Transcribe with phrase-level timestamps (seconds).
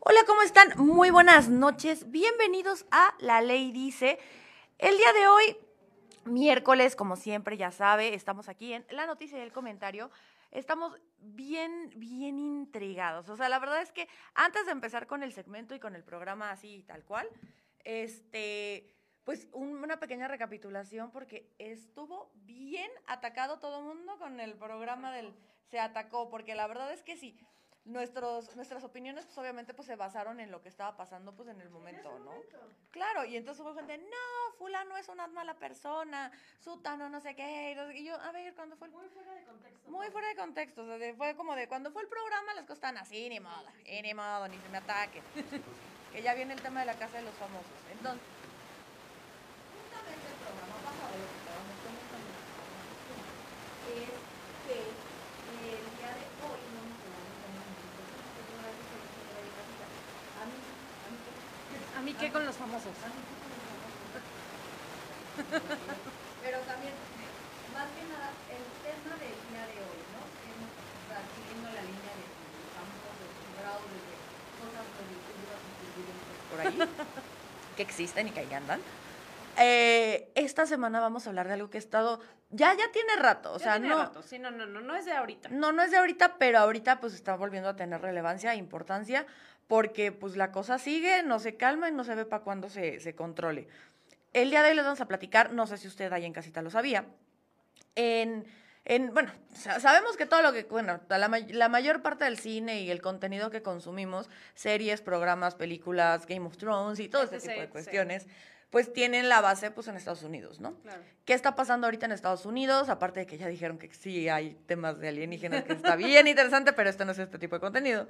[0.00, 0.72] Hola, ¿cómo están?
[0.78, 2.10] Muy buenas noches.
[2.10, 4.18] Bienvenidos a La Ley Dice.
[4.78, 5.56] El día de hoy,
[6.24, 10.10] miércoles, como siempre, ya sabe, estamos aquí en la noticia y el comentario.
[10.50, 13.28] Estamos bien, bien intrigados.
[13.28, 16.02] O sea, la verdad es que antes de empezar con el segmento y con el
[16.02, 17.28] programa así tal cual,
[17.84, 18.92] este,
[19.22, 25.32] pues una pequeña recapitulación porque estuvo bien atacado todo el mundo con el programa del
[25.70, 27.38] se atacó, porque la verdad es que sí,
[27.84, 31.60] nuestros, nuestras opiniones pues obviamente pues se basaron en lo que estaba pasando pues en
[31.60, 32.32] el momento, ¿no?
[32.90, 36.30] Claro, y entonces hubo gente, no, fulano es una mala persona,
[36.60, 38.88] sutano no sé qué, y yo, a ver, ¿cuándo fue?
[38.88, 39.90] Muy fuera de contexto.
[39.90, 42.76] Muy fuera de contexto, o sea, fue como de, cuando fue el programa las cosas
[42.76, 45.22] estaban así, ni modo, ni modo, ni se me ataque.
[46.12, 47.72] que ya viene el tema de la casa de los famosos.
[47.90, 48.20] Entonces,
[49.72, 52.36] justamente el programa pasado, lo que estábamos comentando,
[53.96, 54.12] es
[54.68, 54.76] que
[55.72, 57.02] el día de hoy no me
[60.42, 60.58] a mí,
[61.96, 62.92] a mí, ¿A mí qué con los famosos?
[66.42, 66.92] Pero también,
[67.72, 70.20] más que nada, el tema del día de hoy, ¿no?
[70.20, 72.26] O sea, siguiendo la línea de
[72.76, 74.16] famosos, de fraudes, de
[74.60, 75.60] cosas positivas
[76.50, 76.76] por ahí,
[77.76, 78.80] que existen y que ahí andan.
[79.56, 83.54] Eh, esta semana vamos a hablar de algo que ha estado ya ya tiene rato,
[83.54, 84.22] o Ya sea, tiene no rato.
[84.22, 85.48] Sí, no, no, no, no es de ahorita.
[85.50, 89.26] no no es de ahorita, pero ahorita pues está volviendo a tener relevancia e importancia
[89.68, 93.00] porque pues la cosa sigue, no se calma y no se ve para cuándo se,
[93.00, 93.68] se controle.
[94.32, 96.62] El día de hoy les vamos a platicar, no sé si usted ahí en casita
[96.62, 97.04] lo sabía,
[97.94, 98.44] en,
[98.84, 102.38] en bueno, sa- sabemos que todo lo que, bueno, la, may- la mayor parte del
[102.38, 107.36] cine y el contenido que consumimos, series, programas, películas, Game of Thrones y todo este
[107.40, 108.26] tipo de cuestiones,
[108.70, 110.74] pues tienen la base pues en Estados Unidos, ¿no?
[110.80, 111.02] Claro.
[111.26, 112.88] ¿Qué está pasando ahorita en Estados Unidos?
[112.88, 116.72] Aparte de que ya dijeron que sí hay temas de alienígenas que está bien interesante,
[116.72, 118.08] pero este no es este tipo de contenido.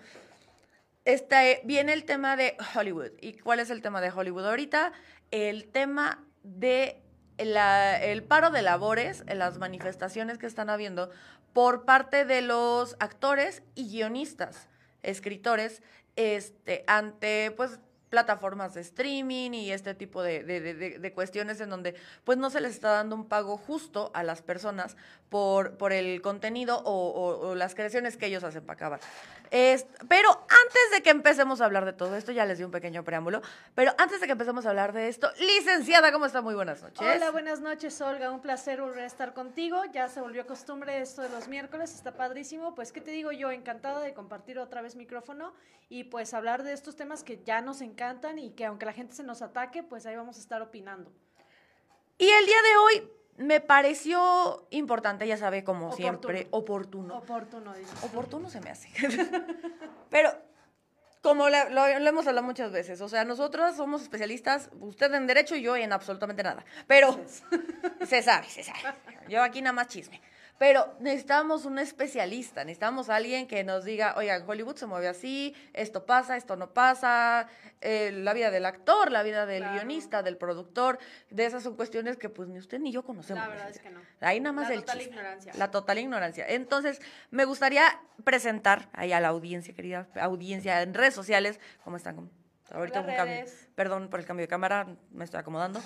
[1.05, 3.11] Este, viene el tema de Hollywood.
[3.20, 4.92] ¿Y cuál es el tema de Hollywood ahorita?
[5.30, 7.02] El tema de
[7.39, 11.11] la- el paro de labores, las manifestaciones que están habiendo
[11.52, 14.68] por parte de los actores y guionistas,
[15.02, 15.83] escritores,
[16.14, 17.80] este, ante pues
[18.23, 22.50] plataformas de streaming y este tipo de, de- de- de- cuestiones en donde pues no
[22.50, 24.98] se les está dando un pago justo a las personas
[25.30, 29.01] por, por el contenido o, o- o las creaciones que ellos hacen para acabar.
[29.51, 32.70] Es- pero antes de que empecemos a hablar de todo esto, ya les di un
[32.70, 33.40] pequeño preámbulo,
[33.74, 36.42] pero antes de que empecemos a hablar de esto, licenciada, ¿cómo está?
[36.42, 37.01] Muy buenas noches.
[37.01, 38.30] Hola, buenas noches, Olga.
[38.30, 39.83] Un placer volver a estar contigo.
[39.90, 42.74] Ya se volvió costumbre esto de los miércoles, está padrísimo.
[42.74, 43.51] Pues, ¿qué te digo yo?
[43.51, 45.55] Encantada de compartir otra vez micrófono
[45.89, 48.02] y pues hablar de estos temas que ya nos encantan
[48.36, 51.13] y que aunque la gente se nos ataque, pues ahí vamos a estar opinando.
[52.18, 55.96] Y el día de hoy me pareció importante, ya sabe, como Oportuno.
[55.96, 57.18] siempre, oportuno.
[57.18, 58.05] Oportuno, dices.
[58.05, 58.89] Oportuno se me hace.
[60.11, 60.30] Pero,
[61.23, 65.63] como lo hemos hablado muchas veces, o sea, nosotros somos especialistas, usted en derecho y
[65.63, 66.64] yo en absolutamente nada.
[66.86, 67.19] Pero
[68.07, 68.80] se sabe, se sabe.
[69.29, 70.20] Yo aquí nada más chisme.
[70.62, 75.56] Pero necesitamos un especialista, necesitamos alguien que nos diga, oiga, en Hollywood se mueve así,
[75.73, 77.48] esto pasa, esto no pasa,
[77.80, 79.74] eh, la vida del actor, la vida del Claro.
[79.74, 83.42] guionista, del productor, de esas son cuestiones que pues ni usted ni yo conocemos.
[83.42, 84.02] La verdad es que no.
[84.20, 85.52] Ahí nada más La el total ignorancia.
[85.56, 86.46] La total ignorancia.
[86.46, 87.01] Entonces,
[87.33, 87.83] me gustaría
[88.22, 92.30] presentar ahí a la audiencia, querida audiencia, en redes sociales, ¿cómo están?
[92.70, 93.45] Ahorita Hola, un cambio.
[93.74, 95.83] Perdón por el cambio de cámara, me estoy acomodando.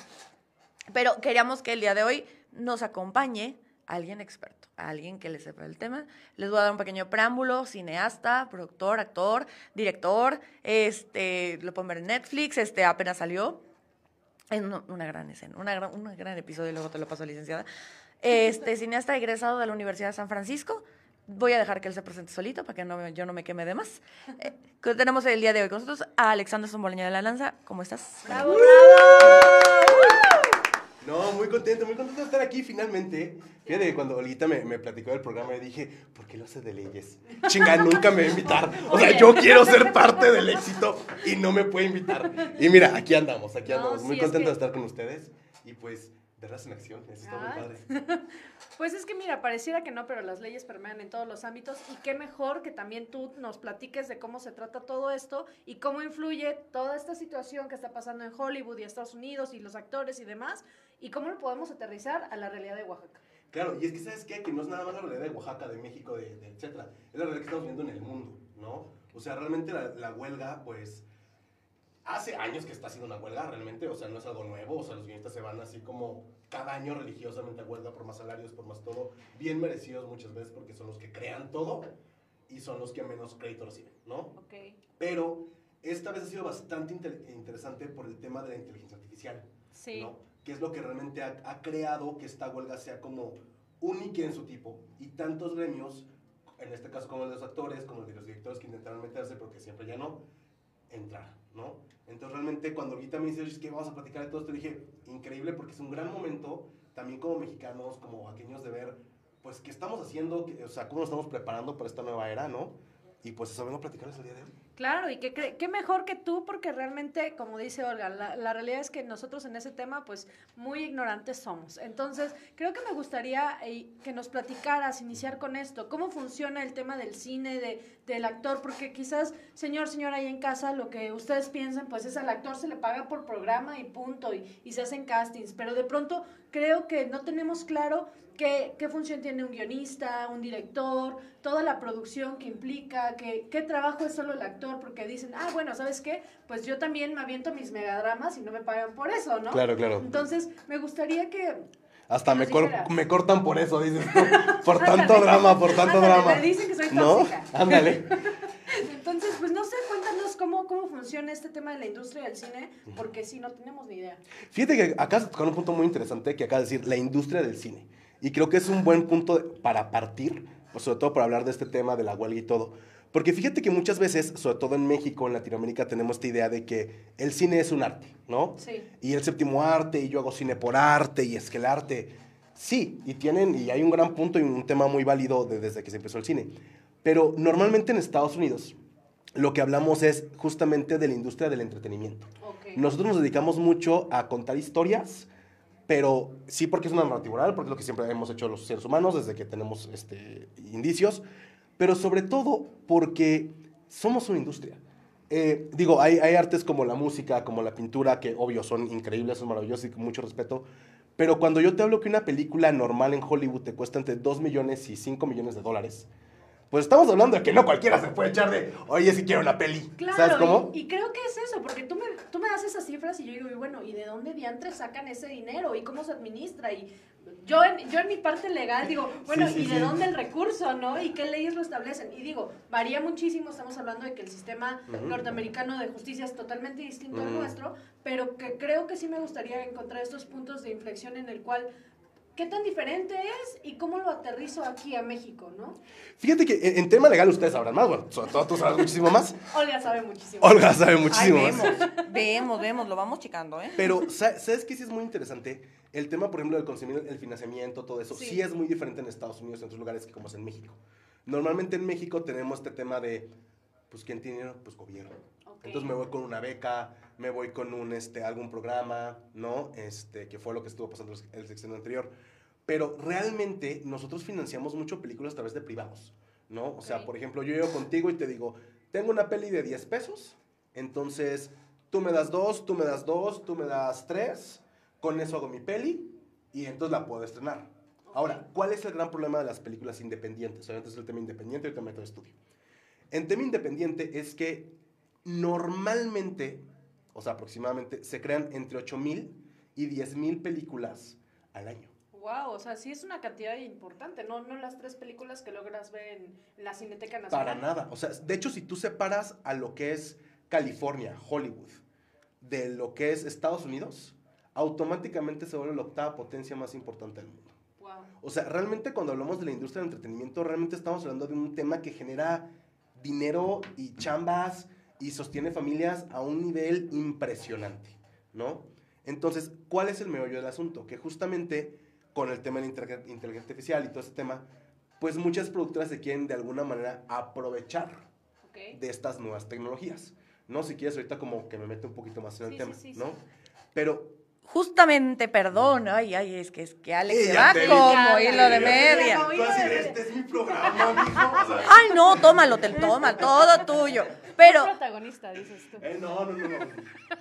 [0.92, 5.64] Pero queríamos que el día de hoy nos acompañe alguien experto, alguien que le sepa
[5.64, 6.06] el tema.
[6.36, 11.98] Les voy a dar un pequeño preámbulo, cineasta, productor, actor, director, este, lo pueden ver
[11.98, 13.60] en Netflix, este, apenas salió.
[14.50, 17.64] Es una, gran escena, una gran, un gran episodio, luego te lo paso, licenciada.
[18.22, 20.84] Este, cineasta egresado de la Universidad de San Francisco.
[21.28, 23.64] Voy a dejar que él se presente solito para que no, yo no me queme
[23.64, 24.00] de más.
[24.38, 27.54] Eh, que tenemos el día de hoy con nosotros a Alexander Zomboleña de la Lanza.
[27.64, 28.22] ¿Cómo estás?
[28.28, 30.05] ¡Bravo, bravo!
[31.06, 33.38] No, muy contento, muy contento de estar aquí finalmente.
[33.64, 36.74] Fíjate cuando Olita me, me platicó del programa, yo dije, ¿por qué lo hace de
[36.74, 37.18] leyes?
[37.48, 38.72] Chinga, nunca me va a invitar.
[38.90, 42.30] O sea, yo quiero ser parte del éxito y no me puede invitar.
[42.58, 44.02] Y mira, aquí andamos, aquí No, andamos.
[44.02, 45.30] Muy es contento que- de estar con ustedes.
[45.64, 47.78] Y pues, verlas en acción, eso está muy padre.
[48.76, 51.78] Pues es que mira, pareciera que no, pero las leyes permean en todos los ámbitos
[51.90, 55.76] y qué mejor que también tú nos platiques de cómo se trata todo esto y
[55.76, 59.76] cómo influye toda esta situación que está pasando en Hollywood y Estados Unidos y los
[59.76, 60.62] actores y demás
[61.00, 63.20] y cómo lo podemos aterrizar a la realidad de Oaxaca.
[63.50, 64.42] Claro, y es que ¿sabes qué?
[64.42, 66.90] Que no es nada más la realidad de Oaxaca, de México, de, de etcétera.
[67.12, 68.92] Es la realidad que estamos viendo en el mundo, ¿no?
[69.14, 71.06] O sea, realmente la, la huelga, pues,
[72.04, 74.82] hace años que está haciendo una huelga, realmente, o sea, no es algo nuevo, o
[74.82, 78.52] sea, los guionistas se van así como cada año religiosamente a huelga por más salarios,
[78.52, 81.82] por más todo, bien merecidos muchas veces porque son los que crean todo,
[82.48, 84.18] y son los que menos crédito reciben, ¿no?
[84.36, 84.54] Ok.
[84.98, 85.48] Pero
[85.82, 89.42] esta vez ha sido bastante inter- interesante por el tema de la inteligencia artificial,
[89.72, 90.00] Sí.
[90.02, 90.18] ¿no?
[90.46, 93.34] Que es lo que realmente ha, ha creado que esta huelga sea como
[93.80, 96.06] única en su tipo y tantos gremios,
[96.58, 99.02] en este caso como el de los actores, como el de los directores que intentaron
[99.02, 100.22] meterse, porque siempre ya no,
[100.90, 101.74] entrar, ¿no?
[102.06, 105.52] Entonces realmente cuando ahorita me dices que vamos a platicar de todo esto, dije, increíble
[105.52, 108.96] porque es un gran momento, también como mexicanos, como vaqueños, de ver,
[109.42, 112.72] pues, qué estamos haciendo, o sea, cómo nos estamos preparando para esta nueva era, ¿no?
[113.22, 114.48] Y pues eso vengo a platicarles el día de hoy.
[114.76, 118.80] Claro, y que qué mejor que tú, porque realmente, como dice Olga, la, la realidad
[118.80, 121.78] es que nosotros en ese tema, pues, muy ignorantes somos.
[121.78, 126.74] Entonces, creo que me gustaría eh, que nos platicaras, iniciar con esto, cómo funciona el
[126.74, 131.10] tema del cine, de, del actor, porque quizás, señor, señora, ahí en casa, lo que
[131.10, 134.72] ustedes piensan, pues, es al actor se le paga por programa y punto, y, y
[134.72, 139.44] se hacen castings, pero de pronto creo que no tenemos claro qué, qué función tiene
[139.44, 144.42] un guionista, un director, toda la producción que implica, que, qué trabajo es solo el
[144.42, 146.22] actor, porque dicen, ah, bueno, ¿sabes qué?
[146.46, 149.50] Pues yo también me aviento mis megadramas y no me pagan por eso, ¿no?
[149.52, 149.98] Claro, claro.
[149.98, 151.56] Entonces, me gustaría que...
[152.08, 152.70] Hasta me, cor-
[153.08, 154.20] cortan por eso, dices tú.
[154.64, 154.96] Por Ándale.
[155.08, 156.34] tanto drama, por tanto Ándale, drama.
[156.36, 157.16] me dicen que soy ¿No?
[157.18, 157.42] tóxica.
[157.52, 158.04] Ándale.
[158.92, 162.70] Entonces, pues no sé, cuéntanos cómo, cómo funciona este tema de la industria del cine,
[162.96, 164.16] porque sí, no tenemos ni idea.
[164.50, 167.42] Fíjate que acá se tocar un punto muy interesante que acaba de decir, la industria
[167.42, 167.86] del cine.
[168.26, 171.52] Y creo que es un buen punto para partir, pues, sobre todo para hablar de
[171.52, 172.72] este tema de la huelga y todo.
[173.12, 176.64] Porque fíjate que muchas veces, sobre todo en México, en Latinoamérica, tenemos esta idea de
[176.64, 178.56] que el cine es un arte, ¿no?
[178.58, 178.82] Sí.
[179.00, 182.08] Y el séptimo arte, y yo hago cine por arte, y es que el arte,
[182.52, 185.84] sí, y tienen, y hay un gran punto y un tema muy válido de- desde
[185.84, 186.48] que se empezó el cine.
[187.04, 188.74] Pero normalmente en Estados Unidos,
[189.34, 192.26] lo que hablamos es justamente de la industria del entretenimiento.
[192.44, 192.76] Ok.
[192.76, 195.28] Nosotros nos dedicamos mucho a contar historias,
[195.86, 198.66] pero sí porque es una narrativa oral, porque es lo que siempre hemos hecho los
[198.66, 201.22] seres humanos desde que tenemos este, indicios,
[201.76, 203.52] pero sobre todo porque
[203.88, 204.76] somos una industria.
[205.28, 209.38] Eh, digo, hay, hay artes como la música, como la pintura, que obvio son increíbles,
[209.38, 210.64] son maravillosos y con mucho respeto,
[211.16, 214.40] pero cuando yo te hablo que una película normal en Hollywood te cuesta entre 2
[214.40, 216.06] millones y 5 millones de dólares,
[216.70, 219.56] pues estamos hablando de que no cualquiera se puede echar de, oye, si quiero una
[219.56, 219.88] peli.
[219.96, 220.70] Claro, ¿Sabes cómo?
[220.74, 223.26] Y, y creo que es eso, porque tú me, tú me das esas cifras y
[223.26, 225.74] yo digo, y bueno, ¿y de dónde diantres sacan ese dinero?
[225.74, 226.72] ¿Y cómo se administra?
[226.72, 226.92] Y
[227.44, 230.74] yo en, yo en mi parte legal digo, bueno, sí, ¿y de dónde el recurso,
[230.74, 231.00] no?
[231.00, 232.12] ¿Y qué leyes lo establecen?
[232.12, 236.82] Y digo, varía muchísimo, estamos hablando de que el sistema norteamericano de justicia es totalmente
[236.82, 241.16] distinto al nuestro, pero que creo que sí me gustaría encontrar estos puntos de inflexión
[241.16, 241.68] en el cual...
[242.36, 245.72] ¿Qué tan diferente es y cómo lo aterrizo aquí a México, no?
[246.18, 249.10] Fíjate que en, en tema legal ustedes sabrán más, bueno, sobre todo tú sabes muchísimo
[249.10, 249.34] más.
[249.56, 250.44] Olga sabe muchísimo.
[250.46, 251.56] Olga sabe Ay, muchísimo más.
[251.56, 253.70] vemos, vemos, vemos, lo vamos checando, ¿eh?
[253.76, 255.62] Pero, sa- ¿sabes qué sí es muy interesante?
[255.92, 258.26] El tema, por ejemplo, del consumir el financiamiento, todo eso, Sí.
[258.26, 258.40] sí.
[258.42, 260.74] es muy diferente en Estados Unidos y en otros lugares que como es en México.
[261.24, 263.30] Normalmente en México tenemos este tema de,
[263.88, 264.56] pues, ¿quién tiene dinero?
[264.62, 265.10] Pues gobierno.
[265.64, 269.70] Entonces me voy con una beca, me voy con un, este, algún programa, ¿no?
[269.76, 272.10] Este, que fue lo que estuvo pasando el sexenio anterior.
[272.64, 276.14] Pero realmente nosotros financiamos mucho películas a través de privados,
[276.48, 276.76] ¿no?
[276.76, 278.54] O sea, por ejemplo, yo llego contigo y te digo,
[278.90, 280.36] tengo una peli de 10 pesos,
[280.74, 281.50] entonces
[281.90, 284.62] tú me das dos, tú me das dos, tú me das tres,
[285.00, 286.10] con eso hago mi peli
[286.52, 287.68] y entonces la puedo estrenar.
[288.14, 290.66] Ahora, ¿cuál es el gran problema de las películas independientes?
[290.66, 292.32] Obviamente es el tema independiente y el tema de estudio.
[293.10, 294.72] En tema independiente es que
[295.24, 296.60] normalmente,
[297.16, 299.34] o sea, aproximadamente, se crean entre 8 mil
[299.74, 301.16] y 10 mil películas
[301.54, 301.88] al año.
[302.12, 305.92] Wow, o sea, sí es una cantidad importante, no, no las tres películas que logras
[305.92, 307.46] ver en la Cineteca Nacional.
[307.46, 307.88] Para nada.
[307.90, 310.18] O sea, de hecho, si tú separas a lo que es
[310.50, 311.70] California, Hollywood,
[312.42, 314.14] de lo que es Estados Unidos,
[314.52, 317.50] automáticamente se vuelve la octava potencia más importante del mundo.
[317.80, 317.92] Wow.
[318.20, 321.54] O sea, realmente cuando hablamos de la industria del entretenimiento, realmente estamos hablando de un
[321.54, 322.50] tema que genera
[323.02, 327.90] dinero y chambas y sostiene familias a un nivel impresionante,
[328.32, 328.64] ¿no?
[329.04, 330.86] Entonces, ¿cuál es el meollo del asunto?
[330.86, 331.78] Que justamente
[332.12, 334.46] con el tema de la inteligencia artificial y todo ese tema,
[335.00, 337.90] pues muchas productoras se quieren de alguna manera aprovechar
[338.48, 338.78] Ok.
[338.80, 340.14] de estas nuevas tecnologías,
[340.48, 340.62] ¿no?
[340.62, 342.94] Si quieres ahorita como que me mete un poquito más en el Sí, tema, sí,
[342.94, 343.06] sí, ¿no?
[343.06, 343.12] sí.
[343.74, 344.16] Pero
[344.48, 348.60] Justamente, perdón, ay, ay, es que es que Alex se va te como hilo de
[348.60, 349.18] media.
[349.68, 351.08] este es mi programa, mijo.
[351.08, 354.04] O sea, Ay, no, tómalo, te toma, todo tuyo.
[354.36, 355.78] Pero protagonista, dices tú.
[355.82, 356.66] Eh, no, no, no, no.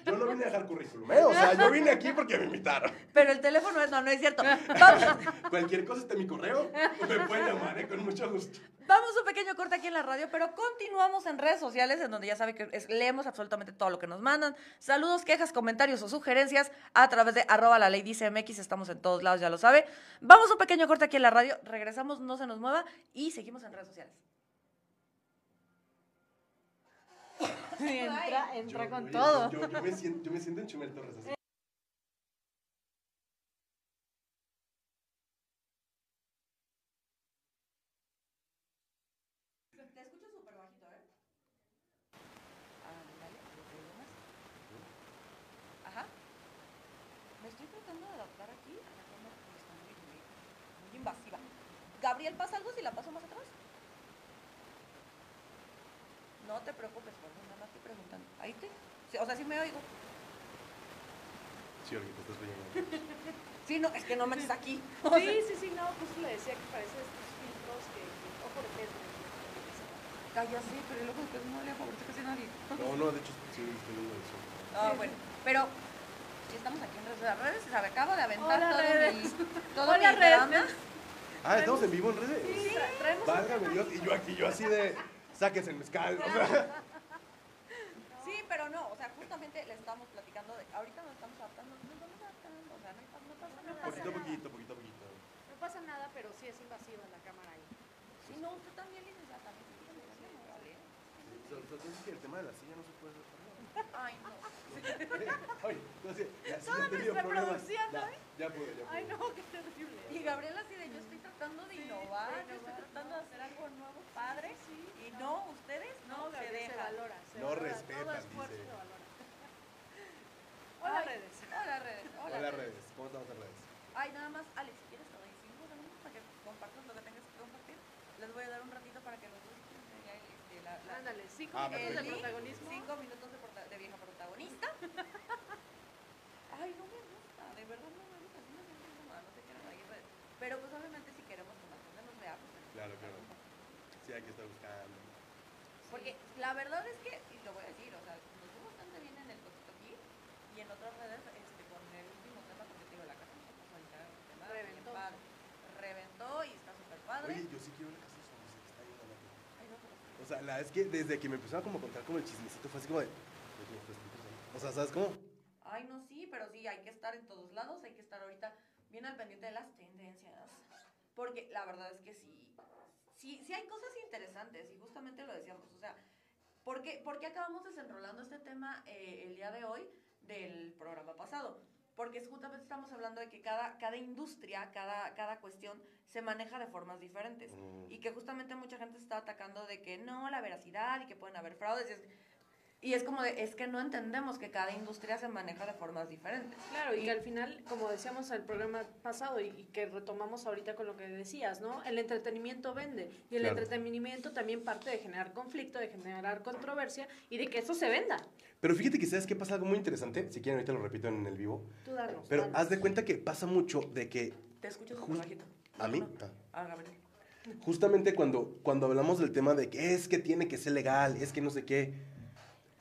[0.06, 1.24] Yo no vine a dejar currículum, ¿eh?
[1.24, 2.92] O sea, yo vine aquí porque me invitaron.
[3.14, 4.44] pero el teléfono es no, no es cierto.
[4.80, 5.04] Vamos,
[5.50, 6.72] Cualquier cosa está en mi correo.
[7.08, 7.88] Me pueden llamar, ¿eh?
[7.88, 8.60] Con mucho gusto.
[8.88, 12.12] Vamos a un pequeño corte aquí en la radio, pero continuamos en redes sociales, en
[12.12, 14.56] donde ya saben que es- leemos absolutamente todo lo que nos mandan.
[14.78, 18.60] Saludos, quejas, comentarios o sugerencias a través de arroba la ley dice MX.
[18.60, 19.86] Estamos en todos lados, ya lo sabe.
[20.22, 23.32] Vamos a un pequeño corte aquí en la radio, regresamos, no se nos mueva y
[23.32, 24.14] seguimos en redes sociales.
[27.80, 29.52] entra, entra Yo- con oye, todo.
[29.52, 31.34] Yo, yo me siento, yo me siento en Chumel Torres así.
[39.76, 41.04] Te escucho súper bajito, ¿eh?
[42.90, 44.10] Ándale, ¿lo te digo más?
[45.92, 46.04] Ajá.
[47.42, 51.38] Me estoy tratando de adaptar aquí a la cámara que está muy, muy, muy invasiva.
[52.02, 53.46] Gabriel, ¿pasa algo si la paso más atrás?
[56.48, 58.26] No te preocupes, por favor, nada más estoy preguntando.
[58.42, 58.68] ¿Ahí te?
[58.68, 59.78] Sí, o sea, sí me oigo.
[61.90, 63.06] Sí, ahorita estás viendo.
[63.66, 64.78] Sí, no, es que no me estás aquí.
[65.18, 68.70] Sí, sí, sí, no, justo le decía que parece estos filtros que, que ojo de
[68.78, 68.90] pez.
[68.94, 69.02] ¿no?
[70.38, 72.46] Calla, sí, pero luego después no le favorece casi a nadie.
[72.78, 74.38] No, no, de hecho sí estoy viendo eso.
[74.78, 75.66] Ah, bueno, pero
[76.52, 79.16] si estamos aquí en redes, las redes, se me acabo de aventar Hola, todo redes.
[79.16, 80.38] mi, todo Hola, mi redes.
[80.38, 80.62] drama.
[81.46, 82.42] Ah, estamos en vivo en redes.
[82.54, 84.96] Sí, traemos Válgame Dios, y yo aquí, yo así de,
[85.34, 86.20] sáquese el mezcal.
[86.22, 86.85] O sea, Sí,
[89.56, 92.80] o sea, justamente le estamos platicando de, ahorita nos estamos adaptando, nos estamos adaptando, o
[92.84, 93.80] sea, no, no pasa nada.
[93.88, 95.06] poquito a poquito, poquito a poquito.
[95.48, 97.64] No pasa nada, pero sí es invasiva la cámara ahí.
[98.28, 99.64] Sí, no, usted también, licenciada, también,
[101.56, 103.40] Entonces que el tema de la silla no se puede hacer.
[103.96, 104.36] Ay, no.
[105.68, 108.12] Ay, entonces, la silla Toda ha tenido nuestra producción, Ya, ¿no?
[108.12, 108.92] ya pude, ya pude.
[108.92, 110.00] Ay, no, qué terrible.
[110.12, 113.70] Y Gabriela así de, yo estoy tratando de innovar, yo estoy tratando de hacer algo
[113.80, 114.56] nuevo, padre,
[115.00, 116.96] y no, ustedes no, se dejan.
[117.40, 118.95] No respetan, Todo esfuerzo dice.
[120.86, 121.42] Hola, Ay, redes.
[121.50, 122.06] Hola, redes.
[122.22, 123.56] Hola, Hola redes, ¿cómo estamos en redes?
[123.96, 127.02] Ay, nada más, Alex, si quieres te doy cinco segundos para que compartas lo que
[127.02, 127.78] tengas que compartir.
[128.20, 129.58] Les voy a dar un ratito para que los dos
[130.06, 132.70] ya, este, la, la- Ándale, cinco Ah, minutos de protagonismo.
[132.70, 134.68] Cinco minutos de, prota- de vieja protagonista.
[136.62, 138.40] Ay, no me gusta, de verdad no me gusta.
[138.46, 140.06] Sí me siento incómoda, no sé qué ahí en redes.
[140.40, 143.18] Pero pues obviamente si queremos que más gente nos vea, pues Claro, claro.
[144.06, 145.02] Sí, hay que estar buscando.
[145.90, 149.00] Porque la verdad es que, y lo voy a decir, o sea, nos fue bastante
[149.00, 149.96] bien en el cosito aquí
[150.56, 153.54] y en otras redes, este, con el último tema, porque te digo, la casa nos
[153.56, 154.94] pasó ahorita un tema bien Reventó.
[154.94, 155.18] padre.
[155.80, 157.34] Reventó y está súper padre.
[157.34, 157.64] Oye, yo sí
[160.24, 162.68] O sea, la es que desde que me empezaron como a contar como el chismecito
[162.70, 163.06] fue así como de.
[163.06, 164.58] "Oye, esto está interesante".
[164.58, 165.14] O sea, ¿sabes cómo?
[165.66, 168.52] Ay, no, sí, pero sí, hay que estar en todos lados, hay que estar ahorita
[168.90, 170.34] bien al pendiente de las tendencias.
[171.14, 172.56] Porque la verdad es que sí,
[173.18, 175.96] sí, sí hay cosas interesantes y justamente lo decíamos, o sea,
[176.64, 179.88] ¿por qué, por qué acabamos desenrolando este tema eh, el día de hoy
[180.22, 181.62] del programa pasado?
[181.96, 186.60] Porque es justamente estamos hablando de que cada, cada industria, cada, cada cuestión se maneja
[186.60, 187.52] de formas diferentes.
[187.54, 187.92] Mm.
[187.92, 191.38] Y que justamente mucha gente está atacando de que no, la veracidad y que pueden
[191.38, 191.90] haber fraudes.
[191.90, 192.00] Y es,
[192.82, 196.08] y es como de, es que no entendemos que cada industria se maneja de formas
[196.08, 196.60] diferentes.
[196.70, 200.46] Claro, y que al final, como decíamos en el programa pasado y, y que retomamos
[200.46, 201.82] ahorita con lo que decías, ¿no?
[201.84, 203.58] El entretenimiento vende y el Claro.
[203.58, 208.18] entretenimiento también parte de generar conflicto, de generar controversia y de que eso se venda.
[208.66, 210.26] Pero fíjate que sabes que pasa algo muy interesante.
[210.32, 211.62] Si quieren, ahorita lo repito en el vivo.
[211.84, 212.26] Tú danos.
[212.28, 212.58] Pero danos.
[212.60, 215.46] haz de cuenta que pasa mucho de que Te escucho bajito.
[215.78, 216.04] ¿A mí?
[216.20, 216.32] Ah.
[216.52, 216.96] Ah, Gabriel.
[217.60, 221.32] justamente cuando, cuando hablamos del tema de que es que tiene que ser legal, es
[221.32, 221.94] que no sé qué,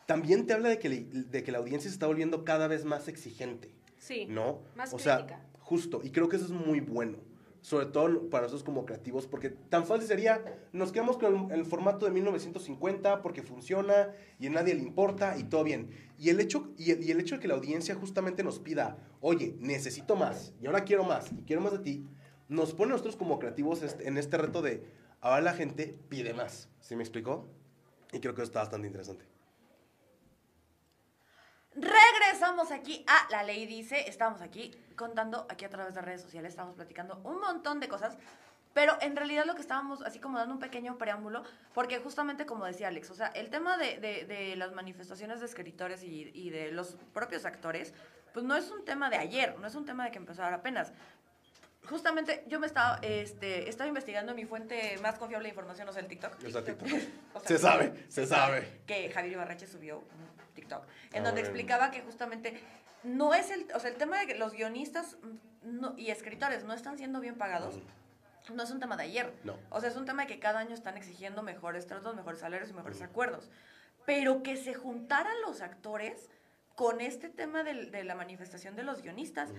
[0.06, 3.06] también te habla de que, de que la audiencia se está volviendo cada vez más
[3.08, 3.70] exigente.
[3.98, 4.24] Sí.
[4.24, 4.62] ¿no?
[4.76, 5.26] Más o sea,
[5.58, 7.18] justo, y creo que eso es muy bueno,
[7.64, 12.04] sobre todo para nosotros como creativos, porque tan fácil sería, nos quedamos con el, formato
[12.04, 15.88] de 1950 porque funciona y a nadie le importa y todo bien.
[16.18, 18.98] Y el, hecho, y, el, y el hecho de que la audiencia justamente nos pida,
[19.22, 22.06] oye, necesito más, y ahora quiero más, y quiero más de ti,
[22.48, 24.84] nos pone a nosotros como creativos en este reto de,
[25.22, 27.48] ahora la gente pide más, ¿sí me explicó?
[28.12, 29.33] Y creo que eso está bastante interesante.
[31.76, 34.08] Regresamos aquí a La Ley Dice.
[34.08, 38.16] Estamos aquí contando, aquí a través de redes sociales, estamos platicando un montón de cosas.
[38.74, 42.64] Pero en realidad lo que estábamos así como dando un pequeño preámbulo, porque justamente como
[42.64, 46.50] decía Alex, o sea, el tema de, de- de las manifestaciones de escritores y, y
[46.50, 47.94] de los propios actores,
[48.32, 50.56] pues no es un tema de ayer, no es un tema de que empezó ahora
[50.56, 50.92] apenas.
[51.88, 56.02] Justamente yo me estaba, este, estaba investigando mi fuente más confiable de información, o sea,
[56.02, 56.32] el TikTok.
[56.44, 56.88] O sea, TikTok.
[57.34, 58.80] O sea, Se sabe, se sabe.
[58.86, 60.02] que Javier Ibarreche subió
[60.54, 61.46] TikTok, en Ah, donde bueno.
[61.46, 62.58] explicaba que justamente
[63.02, 66.64] no es el, o sea, el tema de que los guionistas mm, no- y escritores
[66.64, 67.78] no están siendo bien pagados,
[68.52, 69.32] no es un tema de ayer.
[69.44, 69.58] No.
[69.70, 72.70] O sea, es un tema de que cada año están exigiendo mejores tratos, mejores salarios
[72.70, 73.50] y mejores acuerdos.
[74.06, 76.28] Pero que se juntaran los actores
[76.74, 79.50] con este tema del- de la manifestación de los guionistas,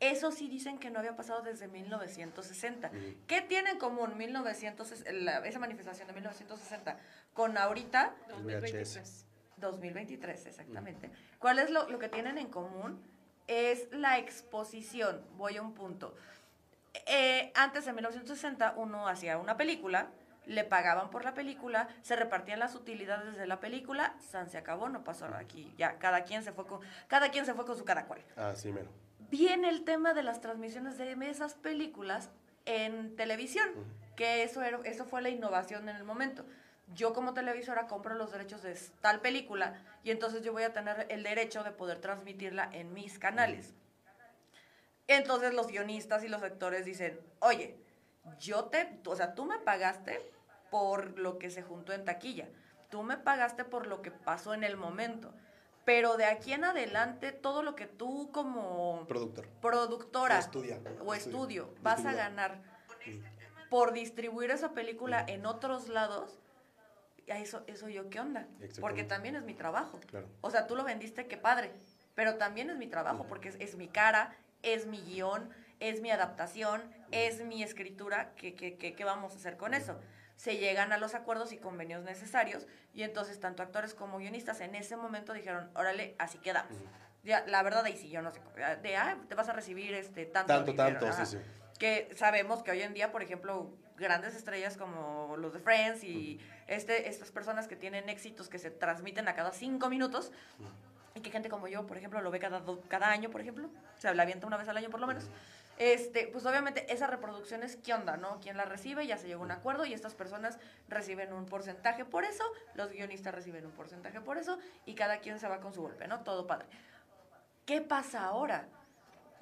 [0.00, 2.88] eso sí dicen que no había pasado desde 1960.
[2.88, 2.98] Ujú.
[3.28, 6.96] ¿Qué tiene en común 1960, la- esa manifestación de 1960
[7.34, 9.26] con ahorita 2023.
[9.66, 11.10] 2023, exactamente.
[11.38, 13.02] ¿Cuál es lo, lo que tienen en común?
[13.46, 15.24] Es la exposición.
[15.36, 16.14] Voy a un punto.
[17.06, 20.08] Eh, antes de 1960 uno hacía una película,
[20.46, 24.88] le pagaban por la película, se repartían las utilidades de la película, San se acabó,
[24.88, 27.76] no pasó nada aquí, ya cada quien se fue con, cada quien se fue con
[27.76, 28.20] su cada cual.
[28.36, 28.90] Ah, sí, mero.
[29.30, 32.30] Viene el tema de las transmisiones de esas películas
[32.66, 33.68] en televisión,
[34.16, 36.44] que eso, era, eso fue la innovación en el momento.
[36.94, 41.06] Yo como televisora compro los derechos de tal película y entonces yo voy a tener
[41.10, 43.72] el derecho de poder transmitirla en mis canales.
[45.08, 47.76] Entonces los guionistas y los actores dicen, oye,
[48.38, 50.20] yo te, o sea, tú me pagaste
[50.70, 52.48] por lo que se juntó en taquilla,
[52.90, 55.34] tú me pagaste por lo que pasó en el momento,
[55.84, 59.46] pero de aquí en adelante todo lo que tú como Productor.
[59.60, 60.76] productora O estudia.
[61.04, 61.16] o Estudia.
[61.16, 62.62] estudio vas a ganar
[63.68, 66.38] por distribuir esa película en otros lados,
[67.30, 68.46] a eso, eso yo qué onda,
[68.80, 70.00] porque también es mi trabajo.
[70.06, 70.28] Claro.
[70.40, 71.72] O sea, tú lo vendiste, qué padre,
[72.14, 75.50] pero también es mi trabajo, porque es, es mi cara, es mi guion,
[75.80, 79.98] es mi adaptación, es mi escritura, ¿qué, qué, qué, qué vamos a hacer con eso?
[80.36, 84.74] Se llegan a los acuerdos y convenios necesarios y entonces tanto actores como guionistas en
[84.74, 86.76] ese momento dijeron, órale, así quedamos.
[87.22, 88.40] Ya, la verdad ahí sí, yo no sé,
[88.82, 90.52] de, ah, te vas a recibir este tanto.
[90.52, 91.38] Tanto, dinero", tanto, sí, sí.
[91.78, 96.38] Que sabemos que hoy en día, por ejemplo, grandes estrellas como los de Friends y
[96.66, 100.32] este, estas personas que tienen éxitos que se transmiten a cada cinco minutos,
[101.14, 103.68] y que gente como yo, por ejemplo, lo ve cada, do- cada año, por ejemplo,
[103.98, 105.24] se la avienta una vez al año por lo menos,
[105.78, 108.40] este, pues obviamente esa reproducción es qué onda, ¿no?
[108.40, 109.06] ¿Quién la recibe?
[109.06, 112.44] Ya se llegó a un acuerdo y estas personas reciben un porcentaje por eso,
[112.74, 116.08] los guionistas reciben un porcentaje por eso y cada quien se va con su golpe,
[116.08, 116.20] ¿no?
[116.20, 116.66] Todo padre.
[117.66, 118.66] ¿Qué pasa ahora?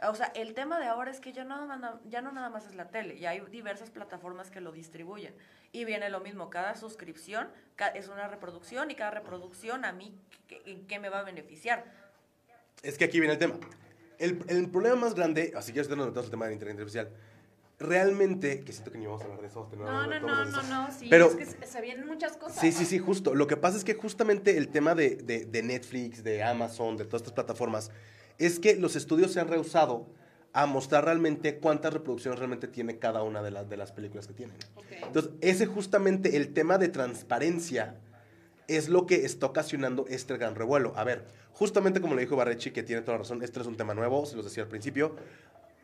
[0.08, 2.66] O sea, el tema de ahora es que ya no, nada- ya no nada más
[2.66, 5.34] es la tele, ya hay diversas plataformas que lo distribuyen.
[5.72, 7.48] Y viene lo mismo, cada suscripción
[7.94, 10.14] es una reproducción y cada reproducción a mí,
[10.48, 11.84] ¿qué- ¿en qué me va a beneficiar?
[12.82, 13.54] Es que aquí viene el tema.
[14.18, 17.30] El, el problema más grande, así que ya metemos el tema de inteligencia artificial.
[17.78, 19.66] Realmente, que siento que ni vamos a hablar de eso.
[19.74, 20.62] No, no, no, no, eso.
[20.64, 22.60] no, sí, Pero- es que se, se vienen muchas cosas.
[22.60, 23.34] Sí, sí, sí, justo.
[23.34, 27.04] Lo que pasa es que justamente el tema de, de- de Netflix, de Amazon, de
[27.06, 27.90] todas estas plataformas,
[28.40, 30.06] es que los estudios se han rehusado
[30.52, 34.34] a mostrar realmente cuántas reproducciones realmente tiene cada una de, las de las películas que
[34.34, 34.56] tienen.
[34.74, 34.84] Ok.
[35.06, 37.94] Entonces, ese justamente el tema de transparencia
[38.66, 40.92] es lo que está ocasionando este gran revuelo.
[40.96, 43.76] A ver, justamente como le dijo Barrechi, que tiene toda la razón, este es un
[43.76, 45.14] tema nuevo, se los decía al principio.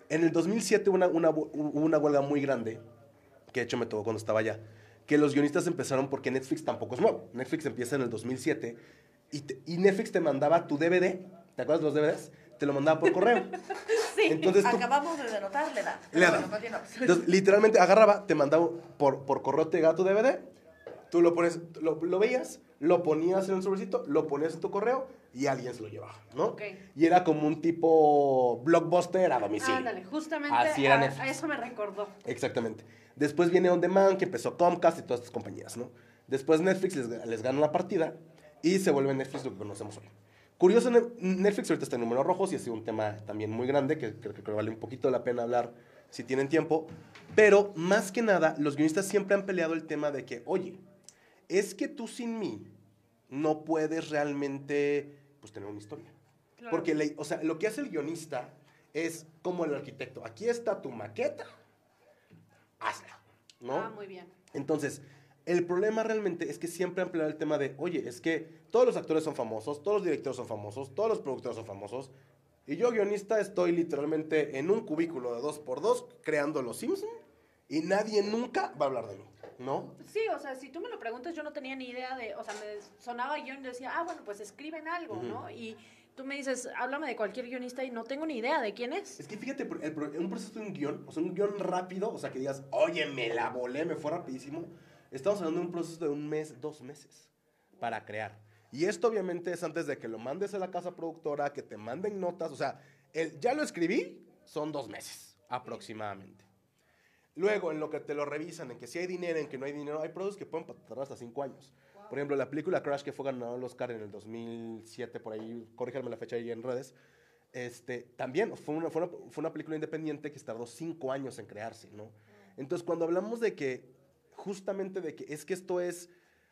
[0.09, 2.81] En el 2007 hubo una, una, una huelga muy grande,
[3.53, 4.59] que de hecho me tocó cuando estaba allá,
[5.05, 7.29] que los guionistas empezaron porque Netflix tampoco es nuevo.
[7.33, 8.77] Netflix empieza en el 2007
[9.33, 11.21] y, te- y Netflix te mandaba tu DVD,
[11.57, 12.31] ¿te acuerdas de los DVDs?
[12.59, 13.45] Te lo mandaba por correo.
[14.17, 15.97] Sí, Entonces tú- acabamos de denotar la edad.
[16.13, 16.49] La edad.
[16.49, 16.79] Bueno.
[17.01, 20.41] Entonces, literalmente agarraba, te mandaba por, por correo, te llegaba tu DVD,
[21.11, 24.71] tú lo pones, lo, lo veías, lo ponías en un sobrecito, lo ponías en tu
[24.71, 26.47] correo y alguien se lo llevaba, ¿no?
[26.47, 26.63] Ok.
[26.95, 29.77] Y era como un tipo blockbuster a domicilio.
[29.77, 32.09] Ándale, justamente Así era a, eso me recordó.
[32.25, 32.85] Exactamente.
[33.17, 35.91] Después viene On Demand, que empezó Comcast y todas estas compañías, ¿no?
[36.27, 38.15] Después Netflix les, les gana la partida
[38.63, 40.09] y se vuelve Netflix lo que conocemos hoy.
[40.59, 43.67] Curioso, Ne- Netflix ahorita está en números rojos y ha sido un tema también muy
[43.67, 45.73] grande que creo que vale un poquito la pena hablar
[46.11, 46.87] si tienen tiempo.
[47.35, 50.79] Pero más que nada, los guionistas siempre han peleado el tema de que, oye,
[51.49, 52.67] es que tú sin mí
[53.29, 56.11] no puedes realmente pues, tener una historia.
[56.57, 56.71] Claro.
[56.71, 58.49] Porque, le- o sea, lo que hace el guionista
[58.95, 60.25] es como el arquitecto.
[60.25, 61.45] Aquí está tu maqueta,
[62.81, 63.19] hazla,
[63.61, 63.77] ¿no?
[63.79, 64.27] Ah, muy bien.
[64.55, 65.03] Entonces,
[65.47, 68.85] el problema realmente es que siempre han peleado el tema de, oye, es que todos
[68.85, 72.11] los actores son famosos, todos los directores son famosos, todos los productores son famosos,
[72.67, 77.11] y yo guionista estoy literalmente en un cubículo de dos por dos creando Los Simpsons
[77.69, 79.25] y nadie nunca va a hablar de mí,
[79.61, 79.95] ¿no?
[80.07, 82.43] Sí, o sea, si tú me lo preguntas, yo no tenía ni idea de, o
[82.45, 85.27] sea, me sonaba guion y decía, ah, bueno, pues escriben algo, Ujú.
[85.27, 85.51] ¿no?
[85.51, 85.77] Y
[86.17, 89.21] tú me dices, háblame de cualquier guionista y no tengo ni idea de quién es.
[89.21, 92.13] Es que fíjate, el pro- un proceso de un guion, o sea, un guion rápido,
[92.13, 94.65] o sea, que digas, oye, me la volé, me fue rapidísimo.
[95.11, 97.29] Estamos hablando de un proceso de un mes, dos meses
[97.79, 98.39] para crear.
[98.73, 101.77] Y esto obviamente es antes de que lo mandes a la casa productora, que te
[101.77, 102.81] manden notas, o sea,
[103.13, 106.45] el, ya lo escribí, son dos meses aproximadamente.
[107.37, 109.67] Luego, en lo que te lo revisan, en que si hay dinero, en que no
[109.67, 111.73] hay dinero, hay productos que pueden tardar hasta cinco años.
[112.09, 115.69] Por ejemplo, la película Crash, que fue ganador del Oscar en el 2007, por ahí,
[115.75, 116.95] corríjanme la fecha ahí en redes,
[117.53, 121.47] este, también fue una, fue, una, fue una película independiente que tardó cinco años en
[121.47, 122.11] crearse, ¿no?
[122.57, 123.96] Entonces, cuando hablamos de que,
[124.51, 126.09] justamente de que es que esto es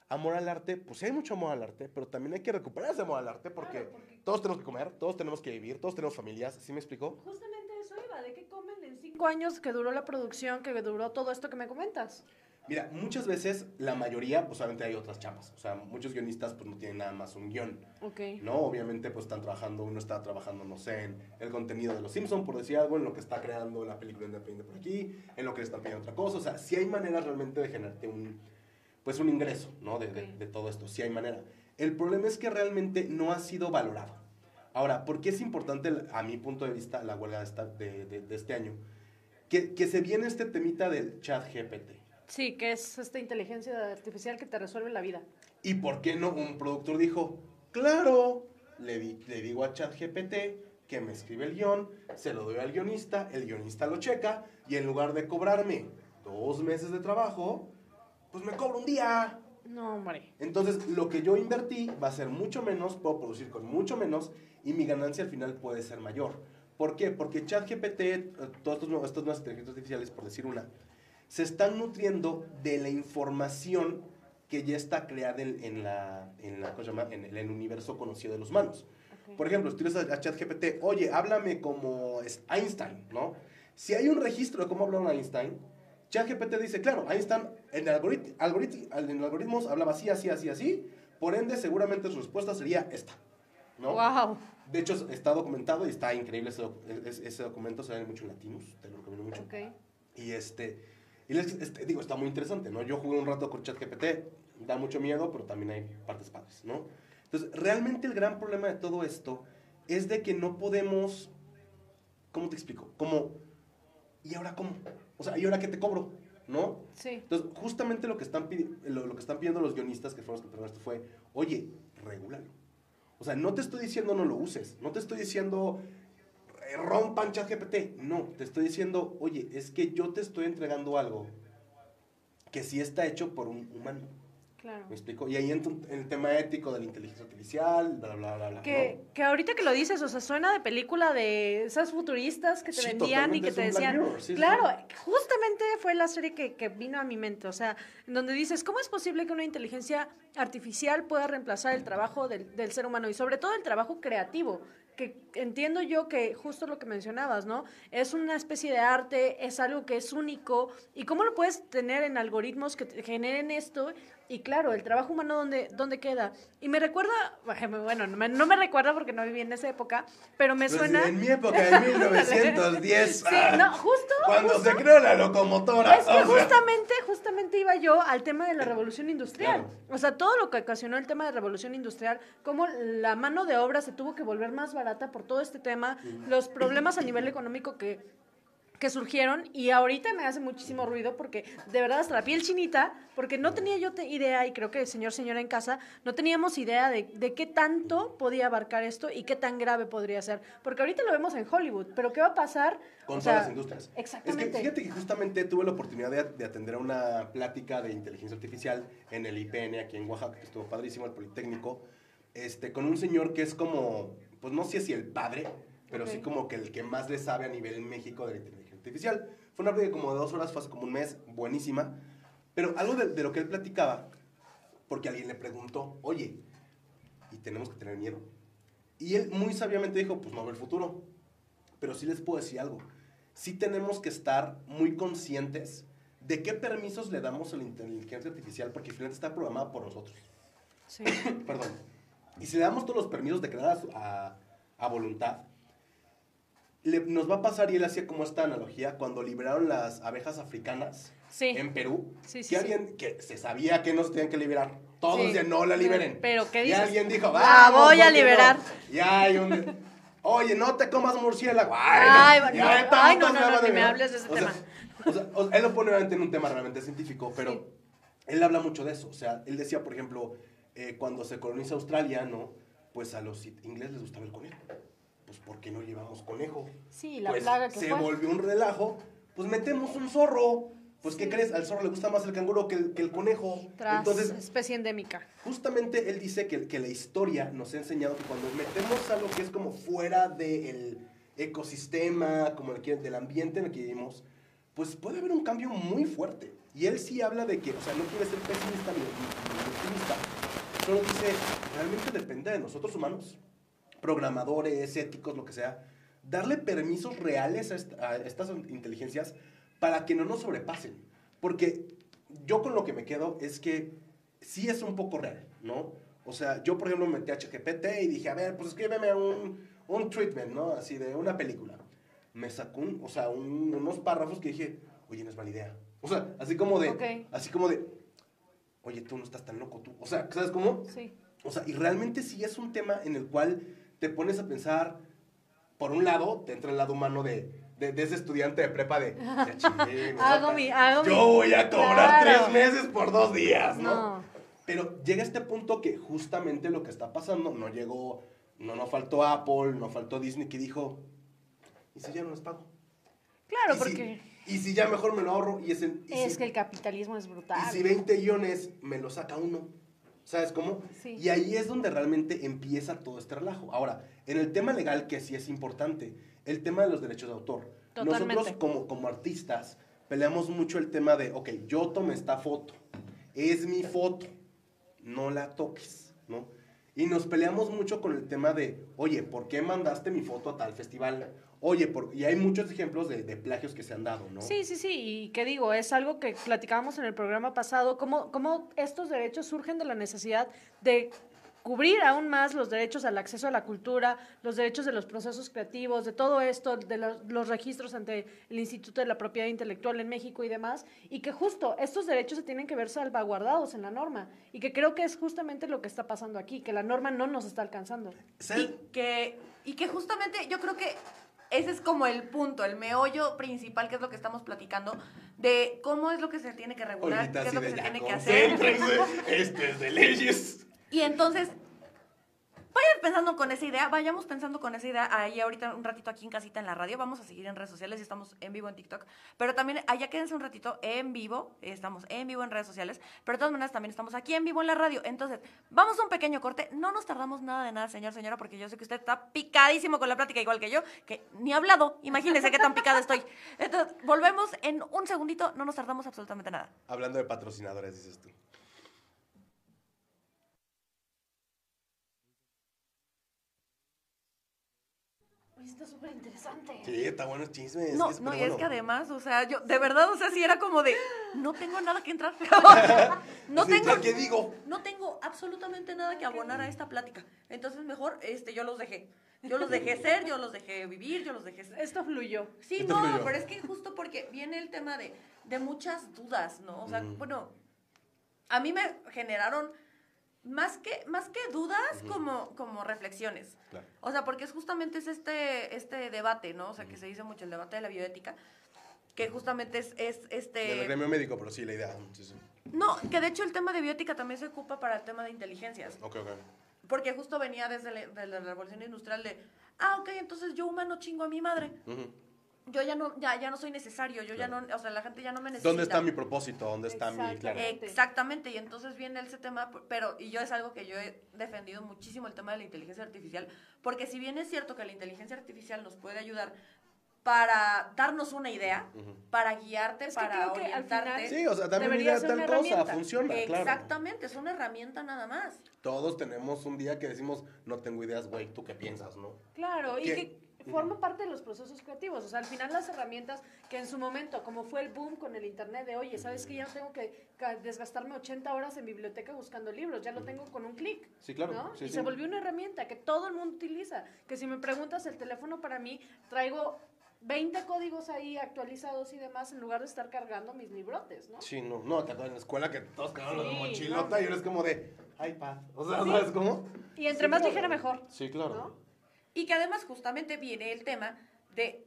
[0.09, 2.91] amor al arte, pues sí hay mucho amor al arte, pero también hay que recuperar
[2.91, 5.81] ese amor al arte porque, Claro, porque- todos tenemos que comer, todos tenemos que vivir,
[5.81, 7.17] todos tenemos familias, ¿sí me explicó?
[7.25, 11.13] Justamente eso iba, ¿de qué comen en cinco años que duró la producción, que duró
[11.13, 12.25] todo esto que me comentas?
[12.67, 15.53] Mira, muchas veces, la mayoría, pues obviamente hay otras chapas.
[15.55, 17.79] O sea, muchos guionistas pues no tienen nada más un guion.
[18.01, 18.21] Ok.
[18.43, 18.55] ¿no?
[18.55, 22.47] Obviamente, pues están trabajando, uno está trabajando, no sé, en el contenido de Los Simpsons,
[22.47, 25.53] por decir algo, en lo que está creando la película independiente por aquí, en lo
[25.53, 26.39] que le están pidiendo otra cosa.
[26.39, 28.41] O sea, sí hay maneras realmente de generarte un,
[29.03, 29.99] pues un ingreso, ¿no?
[29.99, 31.43] De, de- todo esto, sí hay manera.
[31.77, 34.15] El problema es que realmente no ha sido valorado.
[34.73, 38.55] Ahora, ¿por qué es importante, a mi punto de vista, la huelga de- de este
[38.55, 38.73] año?
[39.51, 42.03] Que, que se viene este temita del chat GPT.
[42.27, 45.23] Sí, que es esta inteligencia artificial que te resuelve la vida.
[45.63, 47.39] ¿Y por qué no un productor dijo,
[47.71, 48.47] claro,
[48.79, 50.35] le, di- le digo a ChatGPT
[50.87, 54.77] que me escribe el guion, se lo doy al guionista, el guionista lo checa y
[54.77, 55.87] en lugar de cobrarme
[56.25, 57.69] dos meses de trabajo,
[58.33, 59.39] pues me cobro un día.
[59.67, 60.35] No, hombre.
[60.39, 64.31] Entonces, lo que yo invertí va a ser mucho menos, puedo producir con mucho menos
[64.63, 66.35] y mi ganancia al final puede ser mayor.
[66.77, 67.11] ¿Por qué?
[67.11, 68.33] Porque ChatGPT, eh,
[68.63, 70.69] todos estos nuevos, estas nuevas inteligencias artificiales, por decir una,
[71.29, 74.03] se están nutriendo de la información
[74.49, 77.09] que ya está creada en, en la, en, la, ¿cómo se llama?
[77.11, 78.87] en el, universo conocido de los humanos.
[79.29, 79.37] Ok.
[79.37, 83.35] Por ejemplo, si tú a, a ChatGPT, oye, háblame como Einstein, ¿no?
[83.75, 85.59] Si hay un registro de cómo hablaron Einstein,
[86.11, 90.87] ChatGPT dice, claro, Einstein en, el algorit- algorit- en algoritmos hablaba así, así, así, así,
[91.19, 93.15] por ende seguramente su respuesta sería esta,
[93.79, 93.95] ¿no?
[93.95, 94.37] Wow.
[94.71, 98.25] De hecho, está documentado y está increíble ese, doc- es- ese documento, se ve mucho
[98.25, 99.43] en latinos, te lo recomiendo mucho.
[99.43, 99.55] Ok.
[100.17, 100.79] Y este,
[101.29, 102.83] y les- este, digo, está muy interesante, ¿no?
[102.83, 104.05] Yo jugué un rato con ChatGPT,
[104.67, 106.87] da mucho miedo, pero también hay partes padres, ¿no?
[107.25, 109.43] Entonces, realmente el gran problema de todo esto
[109.89, 111.31] es de que no podemos,
[112.33, 112.91] ¿cómo te explico?
[112.97, 113.33] Como,
[114.23, 114.71] ¿y ahora cómo?
[115.19, 116.13] O sea, ¿y ahora qué te cobro?
[116.47, 116.81] ¿No?
[116.95, 117.09] Sí.
[117.11, 118.49] Entonces, justamente lo que están,
[118.85, 121.71] lo, lo que están pidiendo los guionistas que fueron los que esto fue, oye,
[122.05, 122.51] regúlalo.
[123.19, 125.81] O sea, no te estoy diciendo no lo uses, no te estoy diciendo
[126.77, 131.27] rompan ChatGPT, no, te estoy diciendo, oye, es que yo te estoy entregando algo
[132.51, 134.09] que sí está hecho por un humano.
[134.57, 134.87] Claro.
[134.89, 135.29] ¿Me explico?
[135.29, 138.63] Y ahí entra el tema ético de la inteligencia artificial, bla, bla, bla, bla.
[138.63, 142.73] Que, que ahorita que lo dices, o sea, suena de película de esas futuristas que
[142.73, 143.99] te Sí, vendían y que te decían.
[143.99, 144.95] Mirror, sí, claro, sí.
[145.05, 148.81] justamente fue la serie que, que vino a mi mente, o sea, donde dices, ¿cómo
[148.81, 153.13] es posible que una inteligencia artificial pueda reemplazar el trabajo del, del ser humano y
[153.13, 154.63] sobre todo el trabajo creativo?
[154.97, 157.65] Que entiendo yo que justo lo que mencionabas, ¿no?
[157.91, 160.71] Es una especie de arte, es algo que es único.
[160.95, 163.93] ¿Y cómo lo puedes tener en algoritmos que te generen esto?
[164.29, 166.33] Y claro, el trabajo humano, ¿dónde, dónde queda?
[166.61, 167.13] Y me recuerda,
[167.45, 170.07] bueno, no me, no me recuerda porque no viví en esa época,
[170.39, 171.07] pero me Pues, suena...
[171.07, 175.97] En mi época, en 1910, Sí, ah, no, justo, cuando se creó la locomotora.
[175.97, 179.61] es que o sea, justamente, justamente iba yo al tema de la revolución industrial.
[179.63, 179.71] Claro.
[179.91, 183.59] O sea, todo lo que ocasionó el tema de revolución industrial, cómo la mano de
[183.59, 187.29] obra se tuvo que volver más barata por todo este tema, los problemas a nivel
[187.29, 188.01] económico que,
[188.79, 192.93] que surgieron y ahorita me hace muchísimo ruido porque de verdad hasta la piel chinita,
[193.15, 196.59] porque no tenía yo idea y creo que el señor, señora en casa, no teníamos
[196.59, 200.41] idea de, de qué tanto podía abarcar esto y qué tan grave podría ser.
[200.63, 202.79] Porque ahorita lo vemos en Hollywood, pero ¿qué va a pasar?
[203.07, 203.91] Con O todas sea, las industrias.
[203.97, 204.45] Exactamente.
[204.45, 207.93] Es que fíjate que justamente tuve la oportunidad de, de atender a una plática de
[207.93, 211.81] inteligencia artificial en el IPN aquí en Oaxaca, que estuvo padrísimo, el Politécnico,
[212.35, 215.47] este, con un señor que es como, pues no sé si el padre,
[215.91, 218.64] pero sí como que el que más le sabe a nivel México de la inteligencia
[218.85, 219.29] artificial.
[219.55, 221.95] Fue una plática como de dos horas, fue hace como un mes, buenísima.
[222.55, 224.11] Pero algo de, de lo que él platicaba,
[224.89, 226.39] porque alguien le preguntó, oye,
[227.33, 228.19] ¿y tenemos que tener miedo?
[228.99, 231.03] Y él muy sabiamente dijo, pues no ve el futuro.
[231.81, 232.79] Pero sí les puedo decir algo.
[233.35, 235.85] Sí tenemos que estar muy conscientes
[236.21, 239.83] de qué permisos le damos a la inteligencia artificial, porque al final está programada por
[239.83, 240.15] nosotros.
[240.87, 241.05] Sí.
[241.47, 241.69] Perdón.
[242.41, 244.37] Y si le damos todos los permisos de crear a-
[244.79, 245.41] a voluntad,
[246.85, 250.39] le- nos va a pasar, y él hacía como esta analogía, cuando liberaron las abejas
[250.39, 251.49] africanas Sí.
[251.57, 254.79] en Perú, Sí, sí, que alguien que se sabía que no se tenían que liberar,
[255.01, 256.19] todos decían, no la liberen.
[256.23, 256.81] Pero, ¿qué Y dices?
[256.81, 258.25] alguien dijo, Ah, vamos, voy a ¿por qué no?".
[258.27, 258.57] liberar.
[258.93, 259.77] Y hay un...
[260.23, 261.75] Oye, no te comas murciélago.
[261.77, 262.59] Ay, Ay, no, no, y
[262.93, 263.87] ay, no, no, no, me ¿no?
[263.87, 264.55] hables de ese O sea, tema.
[265.05, 267.69] o sea, o- él lo pone obviamente en un tema realmente científico, pero
[268.27, 269.09] él habla mucho de eso.
[269.09, 270.37] O sea, él decía, por ejemplo,
[270.77, 272.53] eh, cuando se coloniza Australia, ¿no?
[272.95, 274.57] Pues a los ingleses les gustaba el conejo.
[275.35, 276.65] Pues, ¿por qué no llevamos conejo?
[276.91, 277.99] Sí, la pues, plaga que se fue.
[278.01, 278.99] volvió un relajo,
[279.35, 280.71] pues metemos un zorro.
[281.03, 281.53] Pues, ¿qué crees?
[281.53, 283.61] Al zorro le gusta más el canguro que el, que el conejo.
[283.77, 285.27] Tras Entonces, especie endémica.
[285.43, 289.43] justamente él dice que, que la historia nos ha enseñado que cuando metemos algo que
[289.43, 290.99] es como fuera del
[291.37, 294.23] ecosistema, como el que- del ambiente en el que vivimos,
[294.75, 296.55] pues puede haber un cambio muy fuerte.
[296.75, 299.75] Y él sí habla de que, o sea, no quiere ser pesimista ni, ni- ni
[299.75, 300.17] optimista,
[300.87, 301.33] solo dice,
[301.77, 303.37] realmente depende de nosotros humanos,
[304.05, 305.83] programadores, éticos, lo que sea,
[306.23, 309.35] darle permisos reales a, est- a estas inteligencias
[309.81, 310.95] para que no nos sobrepasen.
[311.41, 311.87] Porque
[312.45, 313.95] yo con lo que me quedo es que
[314.43, 315.93] sí es un poco real, ¿no?
[316.27, 319.15] O sea, yo por ejemplo me metí a ChatGPT y dije, a ver, pues escríbeme
[319.15, 320.73] un, un treatment, ¿no?
[320.73, 321.79] Así de una película.
[322.35, 325.75] Me sacó un, o sea, un- unos párrafos que dije, oye, no es mala idea.
[326.03, 327.03] O sea, así como de, Ok.
[327.33, 327.87] así como de,
[328.83, 329.95] oye, tú no estás tan loco, tú.
[329.99, 330.83] O sea, ¿sabes cómo?
[330.95, 331.15] Sí.
[331.43, 333.61] O sea, y realmente sí es un tema en el cual
[334.05, 334.99] te pones a pensar,
[335.79, 339.01] por un lado, te entra el lado humano de, de, de ese estudiante de prepa
[339.01, 342.45] de, ya Hago mi, hago yo voy a cobrar Claro.
[342.45, 343.95] tres meses por dos días, ¿no?
[344.19, 344.23] No.
[344.67, 348.27] Pero llega este punto que justamente lo que está pasando, no llegó,
[348.59, 351.01] no, no faltó Apple, no faltó Disney que dijo,
[351.95, 352.67] ¿y si ya no les pago?
[353.47, 356.05] Claro, ¿Y si- porque y si ya mejor me lo ahorro y es el...
[356.07, 357.59] y es si- que el capitalismo es brutal.
[357.67, 359.67] y si 20 guiones me lo saca uno.
[360.25, 360.83] ¿Sabes cómo?
[361.03, 361.17] Sí.
[361.19, 363.73] Y ahí es donde realmente empieza todo este relajo.
[363.73, 367.35] Ahora, en el tema legal, que sí es importante, el tema de los derechos de
[367.35, 367.71] autor.
[367.93, 368.35] Totalmente.
[368.35, 372.75] Nosotros como, como artistas peleamos mucho el tema de, ok, yo tomé esta foto,
[373.35, 374.27] es mi foto,
[375.03, 376.47] no la toques, ¿no?
[376.97, 380.57] Y nos peleamos mucho con el tema de, oye, ¿por qué mandaste mi foto a
[380.57, 381.33] tal festival?
[381.67, 382.15] Oye, por...
[382.15, 384.43] y hay muchos ejemplos de, de plagios que se han dado, ¿no?
[384.43, 388.31] Sí, sí, sí, y qué digo, es algo que platicábamos en el programa pasado, cómo,
[388.31, 390.49] cómo estos derechos surgen de la necesidad
[390.83, 391.11] de
[391.63, 395.49] cubrir aún más los derechos al acceso a la cultura, los derechos de los procesos
[395.49, 399.99] creativos, de todo esto, de los, los registros ante el Instituto de la Propiedad Intelectual
[400.01, 403.81] en México y demás, y que justo estos derechos se tienen que ver salvaguardados en
[403.81, 406.83] la norma, y que creo que es justamente lo que está pasando aquí, que la
[406.83, 408.11] norma no nos está alcanzando.
[408.55, 410.95] Y que, y que justamente yo creo que
[411.55, 414.97] ese es como el punto, el meollo principal, que es lo que estamos platicando,
[415.39, 418.01] de cómo es lo que se tiene que regular, qué es lo que se tiene
[418.01, 418.61] que hacer.
[419.29, 420.67] este es de leyes.
[420.91, 421.51] Y entonces,
[422.75, 426.25] vayan pensando con esa idea, vayamos pensando con esa idea ahí ahorita un ratito aquí
[426.25, 428.69] en casita en la radio, vamos a seguir en redes sociales y estamos en vivo
[428.69, 429.07] en TikTok,
[429.37, 433.37] pero también allá quédense un ratito en vivo, estamos en vivo en redes sociales, pero
[433.37, 435.01] de todas maneras también estamos aquí en vivo en la radio.
[435.05, 438.59] Entonces, vamos a un pequeño corte, no nos tardamos nada de nada, señor, señora, porque
[438.59, 441.99] yo sé que usted está picadísimo con la plática igual que yo, que ni hablado,
[442.03, 443.23] imagínense qué tan picada estoy.
[443.59, 446.69] Entonces, volvemos en un segundito, no nos tardamos absolutamente nada.
[446.89, 448.31] Hablando de patrocinadores, dices tú.
[455.65, 456.83] Oye, está súper interesante.
[456.85, 457.93] Sí, está bueno el chisme.
[457.93, 460.45] No, es no, y es que además, o sea, yo, de verdad, o sea, sí
[460.45, 460.95] era como de,
[461.37, 462.35] no tengo nada que entrar.
[463.49, 464.55] no tengo, ¿ya ¿Qué digo?
[464.67, 467.25] no tengo absolutamente nada que abonar a esta plática.
[467.49, 469.09] Entonces, mejor, este, yo los dejé.
[469.43, 471.79] Yo los dejé ser, yo los dejé vivir, yo los dejé ser.
[471.79, 472.47] Esto fluyó.
[472.61, 473.25] Sí, Esto no, fluyó.
[473.25, 476.83] pero es que justo porque viene el tema de, de muchas dudas, ¿no?
[476.83, 477.17] O sea, Ujú.
[477.17, 477.49] bueno,
[478.49, 479.71] a mí me generaron
[480.45, 483.57] más que, más que dudas como, como reflexiones.
[483.71, 483.87] Claro.
[484.01, 486.71] O sea, porque es justamente es este, este debate, ¿no?
[486.71, 488.37] O sea, que se dice mucho el debate de la bioética,
[489.15, 490.85] que justamente es, es Del este...
[490.85, 491.97] gremio médico, pero sí, la idea.
[492.13, 492.35] Sí, sí.
[492.73, 495.31] No, que de hecho el tema de bioética también se ocupa para el tema de
[495.31, 495.99] inteligencias.
[496.01, 496.29] Ok, ok.
[496.89, 499.41] Porque justo venía desde la, de la revolución industrial de,
[499.79, 501.71] ah, ok, entonces yo humano chingo a mi madre.
[501.87, 502.11] Ujú.
[502.67, 505.23] Yo ya no, ya, ya no soy necesario, yo ya no, o sea, la gente
[505.23, 505.69] ya no me necesita.
[505.69, 506.65] ¿Dónde está mi propósito?
[506.65, 507.37] ¿Dónde está mi...?
[507.37, 507.59] Claro.
[507.61, 507.87] Exactamente.
[507.87, 511.83] Exactamente, y entonces viene ese tema, pero, y yo es algo que yo he defendido
[511.83, 513.49] muchísimo, el tema de la inteligencia artificial,
[513.83, 516.55] porque si bien es cierto que la inteligencia artificial nos puede ayudar
[517.23, 518.87] para darnos una idea,
[519.31, 521.29] para guiarte, Es que para creo que al orientarte.
[521.29, 522.93] Sí, o sea, también ser tal una cosa, herramienta.
[522.93, 523.63] funciona, claro.
[523.63, 525.59] Exactamente, es una herramienta nada más.
[525.81, 529.39] Todos tenemos un día que decimos, no tengo ideas, güey, ¿tú qué piensas, no?
[529.55, 532.25] Claro, y que forma parte de los procesos creativos.
[532.25, 535.35] O sea, al final las herramientas que en su momento, como fue el boom con
[535.37, 537.29] el internet de, oye, ¿sabes que ya no tengo que
[537.63, 540.03] desgastarme 80 horas en biblioteca buscando libros?
[540.03, 541.09] Ya lo tengo con un clic.
[541.21, 541.53] Sí, claro.
[541.53, 541.77] ¿no?
[541.77, 541.95] sí, y sí.
[541.95, 544.05] se volvió una herramienta que todo el mundo utiliza.
[544.27, 546.01] Que si me preguntas el teléfono para mí,
[546.31, 546.79] traigo
[547.23, 551.41] 20 códigos ahí actualizados y demás en lugar de estar cargando mis librotes, ¿no?
[551.41, 554.21] Sí, no, no, te acuerdas en la escuela que todos cagaban la Sí, mochilota no.
[554.21, 554.95] y eres como de
[555.27, 555.57] iPad.
[555.75, 556.67] O sea, ¿sabes cómo?
[556.97, 557.49] Y entre Sí, más claro.
[557.55, 558.03] ligera, mejor.
[558.09, 558.55] Sí, claro.
[558.55, 558.84] ¿no?
[559.35, 561.19] Y que además justamente viene el tema
[561.51, 561.87] de,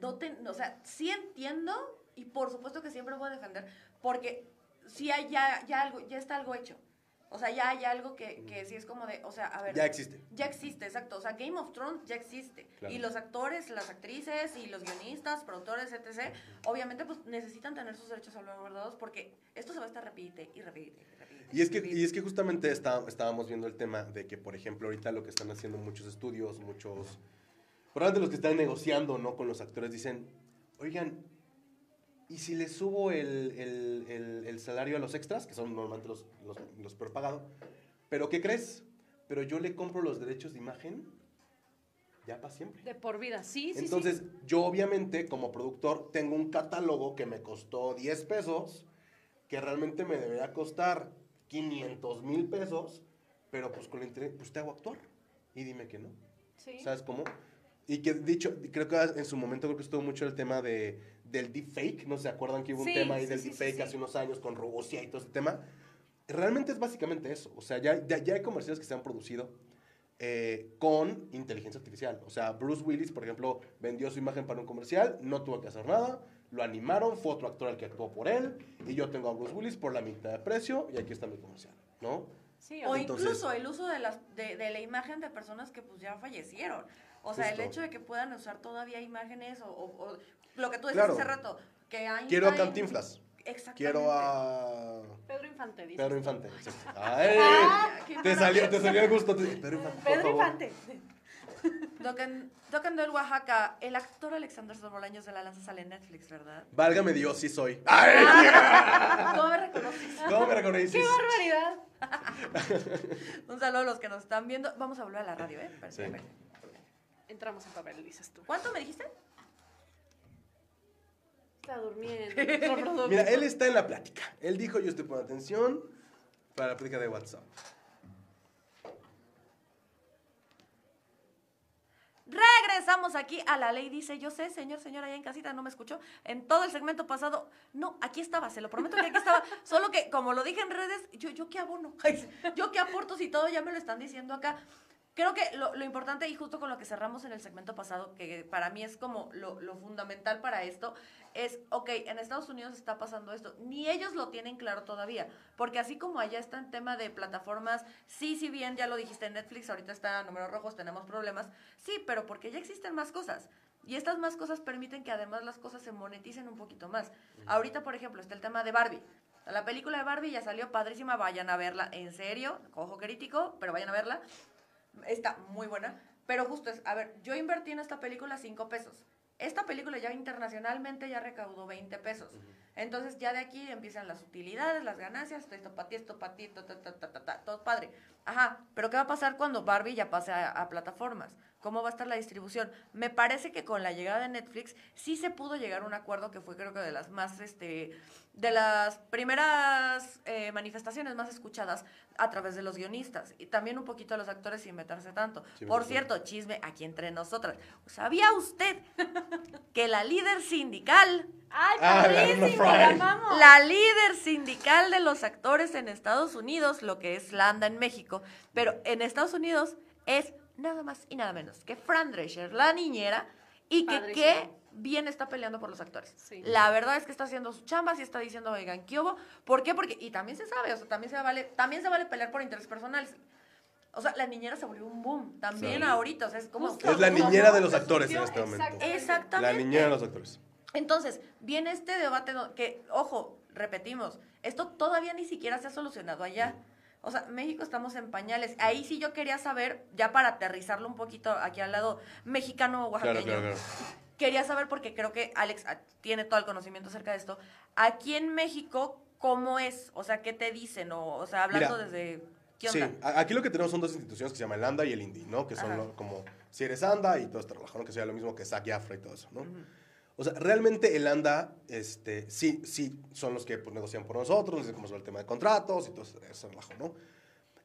[0.00, 1.72] no te, o sea, sí entiendo
[2.14, 3.66] y por supuesto que siempre voy a defender,
[4.02, 4.50] porque
[4.86, 6.76] sí hay ya, ya algo, ya está algo hecho.
[7.30, 9.74] O sea, ya hay algo que, que sí es como de, o sea, a ver.
[9.74, 10.20] Ya existe.
[10.30, 11.18] Ya existe, exacto.
[11.18, 12.66] O sea, Game of Thrones ya existe.
[12.78, 12.94] Claro.
[12.94, 16.32] Y los actores, las actrices y los guionistas, productores, etc.,
[16.64, 20.62] obviamente pues necesitan tener sus derechos salvaguardados porque esto se va a estar repite y
[20.62, 21.37] repite y repite.
[21.52, 24.54] Y es que, y es que justamente está- estábamos viendo el tema de que, por
[24.54, 27.18] ejemplo, ahorita lo que están haciendo muchos estudios, muchos...
[27.94, 29.34] Probablemente los que están negociando, ¿no?
[29.36, 30.28] Con los actores dicen,
[30.78, 31.24] oigan,
[32.28, 36.08] ¿y si le subo el, el- el- el salario a los extras, que son normalmente
[36.08, 37.42] los, los, los peor pagados?
[38.10, 38.84] ¿Pero qué crees?
[39.26, 41.06] Pero yo le compro los derechos de imagen
[42.26, 42.82] ya para siempre.
[42.82, 47.40] De por vida, sí, sí, Entonces, yo obviamente como productor tengo un catálogo que me
[47.42, 48.86] costó 10 pesos,
[49.48, 51.10] que realmente me debería costar
[51.48, 53.02] 500 mil pesos,
[53.50, 54.98] pero pues con el internet, pues te hago actor.
[55.54, 56.10] Y dime que no.
[56.56, 56.78] sí.
[56.82, 57.24] ¿Sabes cómo?
[57.86, 61.00] Y que dicho, creo que en su momento creo que estuvo mucho el tema de,
[61.24, 63.80] del deepfake, ¿no se acuerdan que hubo Sí, un tema ahí sí, del sí, deepfake
[63.80, 65.60] hace unos años con Rusia y todo ese tema?
[66.30, 67.50] realmente es básicamente eso.
[67.56, 69.50] O sea, ya, ya, ya hay comerciales que se han producido
[70.18, 72.20] eh, con inteligencia artificial.
[72.26, 75.68] O sea, Bruce Willis, por ejemplo, vendió su imagen para un comercial, no tuvo que
[75.68, 78.56] hacer nada, lo animaron, fue otro actor el que actuó por él,
[78.86, 81.36] y yo tengo a Bruce Willis por la mitad de precio, y aquí está mi
[81.36, 82.26] comercial, ¿no?
[82.58, 85.80] Sí, O Entonces- incluso el uso de, las, de, de la imagen de personas que
[85.82, 86.84] pues ya fallecieron.
[87.22, 90.18] O sea, el hecho de que puedan usar todavía imágenes o, o- o
[90.56, 91.12] lo que tú decías Claro.
[91.14, 91.58] hace rato,
[91.88, 92.28] que Einstein...
[92.28, 93.74] Quiero a Cantinflas, Exactamente.
[93.76, 95.96] quiero a Pedro Infante, dice.
[96.02, 96.50] Pedro Infante.
[96.96, 97.90] Ah,
[98.22, 99.36] Te salió, te salió el gusto.
[99.36, 100.30] Pedro Infante, Pedro.
[100.30, 100.72] Infante.
[102.02, 106.64] Tocan, tocan del Oaxaca, el actor Alexander Bolaños de la Lanza sale en Netflix, ¿verdad?
[106.72, 107.82] Válgame Dios, sí soy.
[107.86, 108.24] ¡Ay!
[109.34, 110.20] ¿Cómo me reconoces?
[110.28, 110.92] ¿Cómo me reconoces?
[110.92, 111.74] ¡Qué barbaridad!
[113.48, 114.72] Un saludo a los que nos están viendo.
[114.78, 115.70] Vamos a volver a la radio, ¿eh?
[115.90, 116.02] Sí.
[117.26, 118.42] Entramos en papel, dices tú.
[118.46, 119.04] ¿Cuánto me dijiste?
[121.60, 123.08] Está durmiendo.
[123.08, 124.22] Mira, él está en la plática.
[124.40, 125.82] Él dijo, yo estoy poniendo atención
[126.54, 127.42] para la plática de WhatsApp.
[132.78, 133.88] Regresamos aquí a la ley.
[133.88, 135.98] Dice, yo sé, señor, señora, allá en casita no me escuchó.
[136.22, 139.42] En todo el segmento pasado, no, aquí estaba, se lo prometo que aquí estaba.
[139.64, 141.94] Solo que, como lo dije en redes, yo, yo qué abono,
[142.54, 144.58] yo qué aporto si todo ya me lo están diciendo acá.
[145.18, 148.14] Creo que lo, lo importante, y justo con lo que cerramos en el segmento pasado,
[148.14, 150.94] que para mí es como lo, lo fundamental para esto,
[151.34, 155.26] es, ok, en Estados Unidos está pasando esto, ni ellos lo tienen claro todavía,
[155.56, 159.26] porque así como allá está en tema de plataformas, sí, si bien ya lo dijiste
[159.26, 163.10] en Netflix, ahorita está a números rojos, tenemos problemas, sí, pero porque ya existen más
[163.10, 163.48] cosas.
[163.84, 167.10] Y estas más cosas permiten que además las cosas se moneticen un poquito más.
[167.46, 169.02] Ahorita, por ejemplo, está el tema de Barbie.
[169.46, 173.72] La película de Barbie ya salió padrísima, vayan a verla, en serio, ojo crítico, pero
[173.72, 174.20] vayan a verla.
[175.06, 176.00] Está muy buena.
[176.26, 179.02] Pero justo es, a ver, yo invertí en esta película 5 pesos.
[179.38, 182.28] Esta película ya internacionalmente ya recaudó 20 pesos.
[182.74, 186.48] Entonces ya de aquí empiezan las utilidades, las ganancias, esto para ti, esto para ti,
[186.48, 187.90] ta, ta, ta, ta, ta, ta, todo padre.
[188.24, 191.34] Ajá, pero ¿qué va a pasar cuando Barbie ya pase a, a plataformas?
[191.60, 192.70] ¿Cómo va a estar la distribución?
[192.92, 196.30] Me parece que con la llegada de Netflix sí se pudo llegar a un acuerdo
[196.30, 197.90] que fue creo que de las más, este,
[198.34, 201.84] de las primeras eh, manifestaciones más escuchadas
[202.16, 205.42] a través de los guionistas y también un poquito a los actores sin meterse tanto.
[205.58, 205.88] Sí, Por sí.
[205.90, 207.56] cierto, chisme aquí entre nosotras.
[207.86, 208.76] ¿Sabía usted
[209.72, 212.62] que la líder sindical ¡Ay, Ah, padrísimo!
[212.62, 217.66] Ariana ¡La la líder sindical de los actores en Estados Unidos, lo que es Landa
[217.66, 222.52] en México, pero en Estados Unidos es nada más y nada menos que Fran Drescher,
[222.52, 223.26] la niñera,
[223.70, 224.24] y que Padrísimo.
[224.26, 226.14] qué bien está peleando por los actores.
[226.16, 226.42] Sí.
[226.44, 229.16] La verdad es que está haciendo su chamba, sí está diciendo, oigan, ¿qué hubo?
[229.44, 229.74] ¿Por qué?
[229.74, 232.42] Porque, y también se sabe, o sea, también se vale, también se vale pelear por
[232.42, 233.14] intereses personales.
[233.92, 235.88] O sea, la niñera se volvió un boom, también Sí.
[235.88, 236.68] ahorita, o sea, es como...
[236.68, 238.64] Justo, Es la niñera de los actores en este momento.
[238.84, 239.52] exactamente.
[239.52, 240.40] La niñera de los actores.
[240.74, 246.54] Entonces, viene este debate que, ojo, repetimos, esto todavía ni siquiera se ha solucionado allá.
[247.00, 248.54] O sea, México estamos en pañales.
[248.58, 253.22] Ahí sí yo quería saber, ya para aterrizarlo un poquito aquí al lado mexicano oaxaqueño.
[253.24, 253.96] Claro, claro, claro.
[254.16, 257.38] Quería saber porque creo que Alex ah, tiene todo el conocimiento acerca de esto.
[257.76, 259.90] Aquí en México, ¿cómo es?
[259.94, 260.90] O sea, ¿qué te dicen?
[260.90, 262.24] O, o sea, hablando Mira, desde...
[262.58, 263.08] ¿Qué Sí, onda?
[263.08, 265.00] a- aquí lo que tenemos son dos instituciones que se llaman el ANDA y el
[265.00, 265.46] INDI, ¿no?
[265.46, 267.84] Que son lo- como si eres ANDA y todo este ¿no?
[267.84, 269.46] Que sea lo mismo que SAC y AFRA y todo eso, ¿no?
[270.20, 274.56] O sea, realmente el ANDA, este, sí, sí, son los que pues, negocian por nosotros,
[274.58, 276.92] nos dicen cómo es el tema de contratos y todo ese, relajo, ¿no?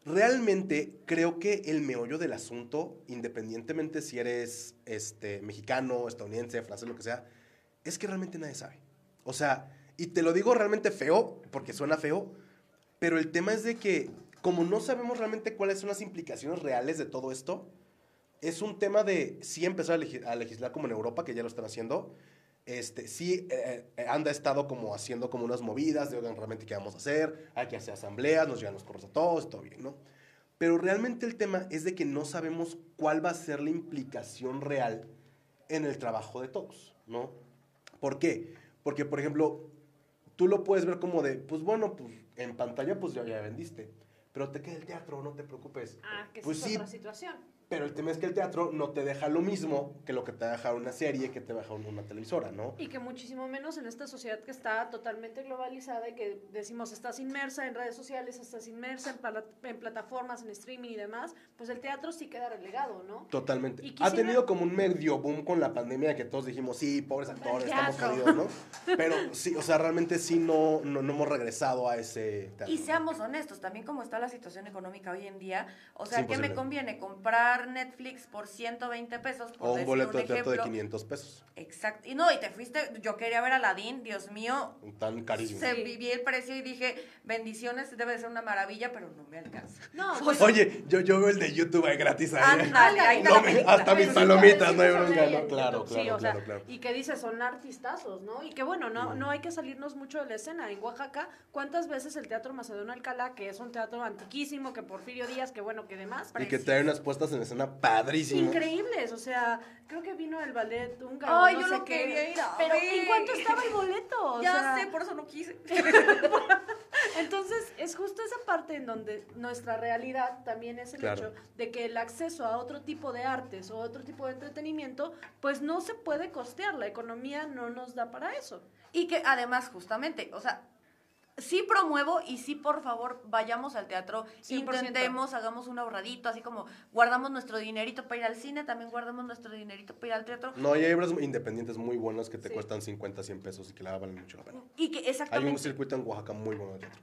[0.05, 6.95] Realmente creo que el meollo del asunto, independientemente si eres este, mexicano, estadounidense, francés, lo
[6.95, 7.25] que sea,
[7.83, 8.77] es que realmente nadie sabe.
[9.23, 12.33] O sea, y te lo digo realmente feo, porque suena feo,
[12.99, 14.11] pero el tema es de que
[14.43, 17.67] como no sabemos realmente cuáles son las implicaciones reales de todo esto,
[18.41, 21.41] es un tema de sí empezar a, legi- a legislar como en Europa, que ya
[21.41, 22.13] lo están haciendo.
[22.65, 26.75] Este, sí, eh, eh, anda estado como haciendo como unas movidas de, oigan, realmente qué
[26.75, 29.83] vamos a hacer, hay que hacer asambleas, nos llegan los correos a todos, todo bien,
[29.83, 29.95] ¿no?
[30.57, 34.61] Pero realmente el tema es de que no sabemos cuál va a ser la implicación
[34.61, 35.07] real
[35.67, 37.31] en el trabajo de todos, ¿no?
[37.99, 38.55] ¿Por qué?
[38.81, 39.69] Porque, por ejemplo,
[40.37, 43.91] tú lo puedes ver como de, pues bueno, pues en pantalla pues ya, ya vendiste,
[44.31, 45.99] pero te queda el teatro, no te preocupes.
[46.03, 47.35] Ah, que Pues es sí, otra situación.
[47.73, 50.31] Pero el tema es que el teatro no te deja lo mismo que lo que
[50.31, 52.75] te deja una serie, que te deja una televisora, ¿no?
[52.77, 57.17] Y que muchísimo menos en esta sociedad que está totalmente globalizada y que decimos estás
[57.17, 59.15] inmersa en redes sociales, estás inmersa
[59.63, 63.25] en, plataformas, en streaming y demás, pues el teatro sí queda relegado, ¿no?
[63.31, 63.83] Totalmente.
[63.83, 67.29] Y Ha tenido como un medio boom con la pandemia que todos dijimos, sí, pobres
[67.29, 68.47] actores, estamos jodidos, ¿no?
[68.97, 72.71] Pero sí, o sea, realmente sí no, no, no hemos regresado a ese teatro.
[72.71, 75.65] Y seamos honestos, también como está la situación económica hoy en día,
[75.95, 76.99] o sea, ¿qué me conviene?
[76.99, 79.51] ¿Comprar Netflix por 120 pesos.
[79.53, 80.63] Por O un decir boleto de teatro de ejemplo.
[80.71, 81.45] 500 pesos.
[81.55, 82.07] Exacto.
[82.09, 84.75] Y no, y te fuiste, yo quería ver a Aladdin, Dios mío.
[84.99, 85.59] Tan carísimo.
[85.59, 85.83] Se Sí.
[85.83, 89.81] viví el precio y dije, bendiciones, debe de ser una maravilla, pero no me alcanza.
[89.93, 92.41] No, Pues, Oye, yo, yo veo el de YouTube ahí gratis ahí.
[92.61, 95.85] Ándale, ahí está No me- hasta mis Pero sí, palomitas, no hay bronca, Claro, claro,
[95.87, 96.63] sí, o sea, claro, claro.
[96.67, 98.41] Y que dices, son artistazos, ¿no?
[98.43, 100.71] Y que bueno, no, no hay que salirnos mucho de la escena.
[100.71, 105.27] En Oaxaca, ¿cuántas veces el Teatro Macedonio Alcalá, que es un teatro antiquísimo, que Porfirio
[105.27, 106.33] Díaz, que bueno, que demás?
[106.39, 108.43] Y que trae unas puestas en escena padrísimas.
[108.55, 111.35] Increíbles, o sea, creo que vino el ballet húngaro.
[111.43, 111.97] Ay, no yo sé lo qué.
[111.97, 112.83] quería ir a Pero, ver.
[112.93, 114.33] ¿en cuánto estaba el boleto?
[114.35, 115.57] O ya sea, sé, por eso no quise.
[117.17, 121.27] Entonces, es justo esa parte en donde nuestra realidad también es el Claro.
[121.29, 125.13] hecho de que el acceso a otro tipo de artes o otro tipo de entretenimiento,
[125.39, 126.75] pues no se puede costear.
[126.75, 128.61] La economía no nos da para eso.
[128.91, 130.61] Y que además, justamente, o sea,
[131.37, 134.51] sí promuevo y sí, por favor, vayamos al teatro, 100%.
[134.79, 139.25] intentemos, hagamos un ahorradito, así como guardamos nuestro dinerito para ir al cine, también guardamos
[139.25, 140.53] nuestro dinerito para ir al teatro.
[140.55, 142.53] No, hay obras independientes muy buenas que te Sí.
[142.53, 144.61] cuestan 50, 100 pesos y que la valen mucho la pena.
[144.77, 147.01] Y que Hay un exactamente, circuito en Oaxaca muy bueno de teatro.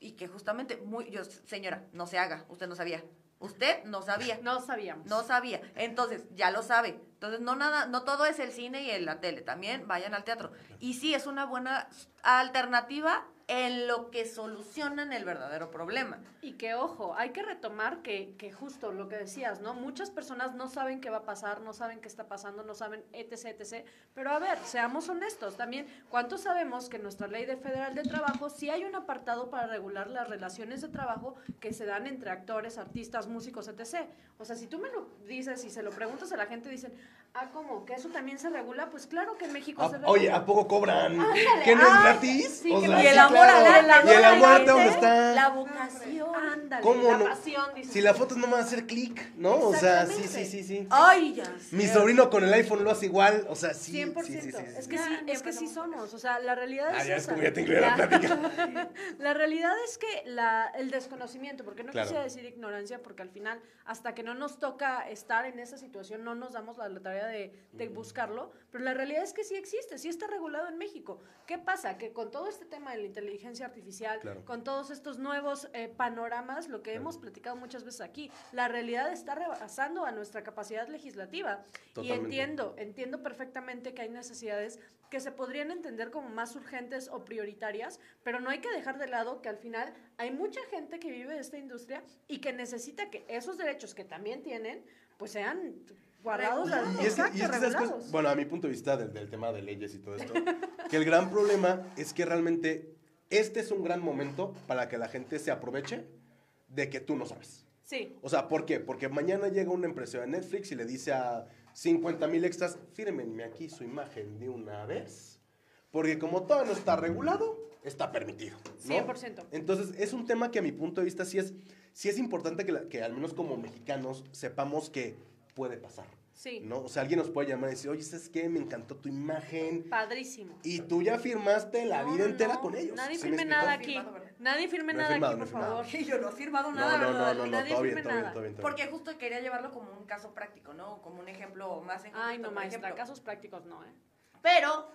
[0.00, 3.04] y que justamente, muy, yo, señora, no se haga, usted no sabía.
[3.40, 4.38] Usted no sabía.
[4.42, 5.06] No sabíamos.
[5.06, 5.60] No sabía.
[5.76, 7.00] Entonces, ya lo sabe.
[7.14, 9.42] Entonces, no nada, no todo es el cine y la tele.
[9.42, 10.50] También vayan al teatro.
[10.80, 11.88] Y sí, es una buena
[12.22, 16.18] alternativa en lo que solucionan el verdadero problema.
[16.42, 19.72] Y que, ojo, hay que retomar que, que justo lo que decías, ¿no?
[19.72, 23.02] Muchas personas no saben qué va a pasar, no saben qué está pasando, no saben
[23.12, 23.86] etc, etc.
[24.14, 25.86] Pero a ver, seamos honestos también.
[26.10, 29.66] ¿Cuántos sabemos que en nuestra ley de federal de trabajo sí hay un apartado para
[29.66, 34.08] regular las relaciones de trabajo que se dan entre actores, artistas, músicos, etc?
[34.38, 36.92] O sea, si tú me lo dices y se lo preguntas a la gente, dicen,
[37.40, 37.84] ah, ¿cómo?
[37.84, 38.88] ¿Que eso también se regula?
[38.90, 40.10] Pues claro que en México Ah, se regula.
[40.10, 41.12] oye, ¿a poco cobran?
[41.20, 42.60] Ándale, ¿Qué no es gratis?
[42.62, 43.66] sí, O sea, y el sí, amor claro.
[43.74, 44.08] al arte.
[44.10, 45.32] ¿Y el amor al dónde arte, está?
[45.34, 46.28] La vocación.
[46.34, 47.24] Ándale, ¿Cómo la no?
[47.24, 47.92] pasión, dices.
[47.92, 49.54] Si la foto no me va a hacer clic, ¿no?
[49.54, 50.86] O sea, sí, sí, sí, sí.
[50.90, 51.76] Ay, ya sé.
[51.76, 53.92] Mi sobrino con el iPhone lo hace igual, o sea, sí.
[53.92, 54.22] 100%.
[54.24, 54.64] sí, sí, sí, sí.
[54.78, 56.12] Es que sí, es que sí somos.
[56.14, 57.32] O sea, la realidad Ah, es ya es esa.
[57.32, 58.38] como ya te incluí la plática.
[59.18, 62.06] la realidad es que la, el desconocimiento, porque no Claro.
[62.06, 66.24] quisiera decir ignorancia, porque al final, hasta que no nos toca estar en esa situación,
[66.24, 68.50] no nos damos la, la tarea de, de buscarlo.
[68.70, 71.20] Pero la realidad es que sí existe, sí está regulado en México.
[71.46, 71.96] ¿Qué pasa?
[71.96, 74.44] Que con todo este tema de la inteligencia artificial, Claro.
[74.44, 77.00] con todos estos nuevos eh, panoramas, lo que Claro.
[77.02, 81.64] hemos platicado muchas veces aquí, la realidad está rebasando a nuestra capacidad legislativa.
[81.74, 82.24] Y Totalmente.
[82.24, 87.98] entiendo, entiendo perfectamente que hay necesidades que se podrían entender como más urgentes o prioritarias,
[88.22, 91.32] pero no hay que dejar de lado que al final hay mucha gente que vive
[91.32, 94.84] de esta industria y que necesita que esos derechos que también tienen,
[95.16, 95.76] pues sean
[96.22, 96.68] guardados.
[96.68, 96.72] Y
[97.06, 98.10] es que, exacto, y es regulados.
[98.10, 100.32] bueno, a mi punto de vista del, del tema de leyes y todo esto,
[100.90, 102.94] que el gran problema es que realmente
[103.30, 106.04] este es un gran momento para que la gente se aproveche
[106.68, 107.64] de que tú no sabes.
[107.84, 108.80] Sí, O sea, ¿por qué?
[108.80, 113.44] Porque mañana llega una empresa de Netflix y le dice a 50 mil extras, fírmenme
[113.44, 115.40] aquí su imagen de una vez,
[115.90, 118.58] porque como todo no está regulado, está permitido.
[118.84, 118.94] ¿no?
[118.94, 119.46] 100%.
[119.52, 121.54] Entonces, es un tema que a mi punto de vista sí es,
[121.94, 125.16] sí es importante que, la- que al menos como mexicanos sepamos que
[125.58, 126.06] puede pasar.
[126.32, 126.78] sí, ¿no?
[126.84, 128.48] O sea, alguien nos puede llamar y decir, oye, ¿sabes qué?
[128.48, 129.88] Me encantó tu imagen.
[129.90, 130.56] padrísimo.
[130.62, 132.94] Y tú ya firmaste la No, vida entera no, con ellos.
[132.96, 133.96] Nadie ¿Sí me firme nada aquí.
[134.38, 135.82] Nadie firme No nada firmado, aquí, por firmado.
[135.82, 135.86] favor.
[136.10, 137.34] Yo no he firmado nada, no, no, ¿verdad?
[137.34, 138.32] no, no, Nadie todo bien, firme todo bien, nada.
[138.34, 138.76] todo bien, todo bien.
[138.76, 141.02] Porque justo quería llevarlo como un caso práctico, ¿no?
[141.02, 142.96] Como un ejemplo más en Ay, no, maestra, ejemplo.
[142.96, 143.92] casos prácticos no, ¿eh?
[144.40, 144.92] Pero,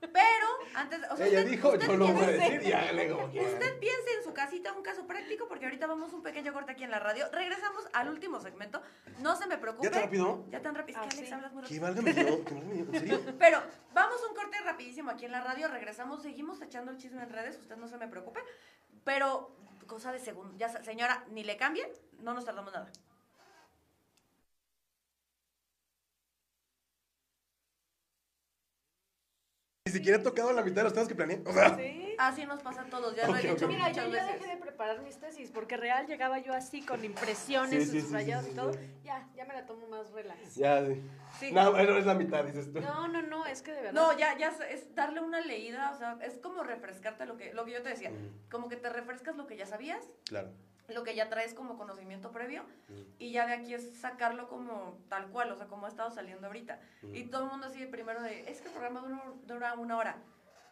[0.00, 2.72] pero, antes, o sea, Ella usted- dijo, usted yo lo voy a piense- decir y
[2.72, 3.48] hágale como quiera.
[3.48, 6.84] Usted piense en su casita un caso práctico porque ahorita vamos un pequeño corte aquí
[6.84, 7.26] en la radio.
[7.32, 8.82] Regresamos al último segmento.
[9.20, 9.86] No se me preocupe.
[9.86, 10.44] ¿Ya tan rápido?
[10.50, 11.00] Ya tan rápido.
[11.00, 11.34] Es que Ah, Alex sí.
[11.34, 11.82] hablas muy Que rápido.
[11.82, 13.20] válgame yo, que válgame yo, ¿en serio?
[13.38, 13.62] Pero
[13.94, 15.68] vamos un corte rapidísimo aquí en la radio.
[15.68, 17.56] Regresamos, seguimos echando el chisme en redes.
[17.58, 18.40] Usted no se me preocupe.
[19.04, 20.54] Pero, cosa de segundo.
[20.58, 21.90] Ya, señora, ni le cambie.
[22.20, 22.90] No nos tardamos nada.
[29.96, 31.42] Siquiera he tocado la mitad de los temas que planeé.
[31.46, 32.02] O sea, Sí.
[32.18, 33.14] Así nos pasa a todos.
[33.14, 33.70] Ya lo Ok, he dicho ok.
[33.72, 34.40] Mira, yo ya veces.
[34.40, 38.44] dejé de preparar mis tesis, porque real llegaba yo así con impresiones, Sí, sí, subrayados
[38.46, 38.72] sí, sí, y todo.
[39.04, 40.54] Ya, ya me la tomo más relax.
[40.54, 40.84] ya.
[40.86, 41.02] sí.
[41.38, 41.52] Sí.
[41.52, 42.80] No, bueno, es la mitad, dices tú.
[42.80, 43.92] No, no, no, es que de verdad.
[43.92, 47.66] No, ya, ya es- darle una leída, o sea, es como refrescarte lo que, lo
[47.66, 48.30] que yo te decía, Ujú.
[48.50, 50.48] como que te refrescas lo que ya sabías, Claro.
[50.88, 52.64] Lo que ya traes como conocimiento previo,
[53.18, 56.46] y ya de aquí es sacarlo como tal cual, o sea, como ha estado saliendo
[56.46, 56.80] ahorita.
[57.12, 59.04] Y todo el mundo así de primero de, es que el programa
[59.46, 60.16] dura, una hora.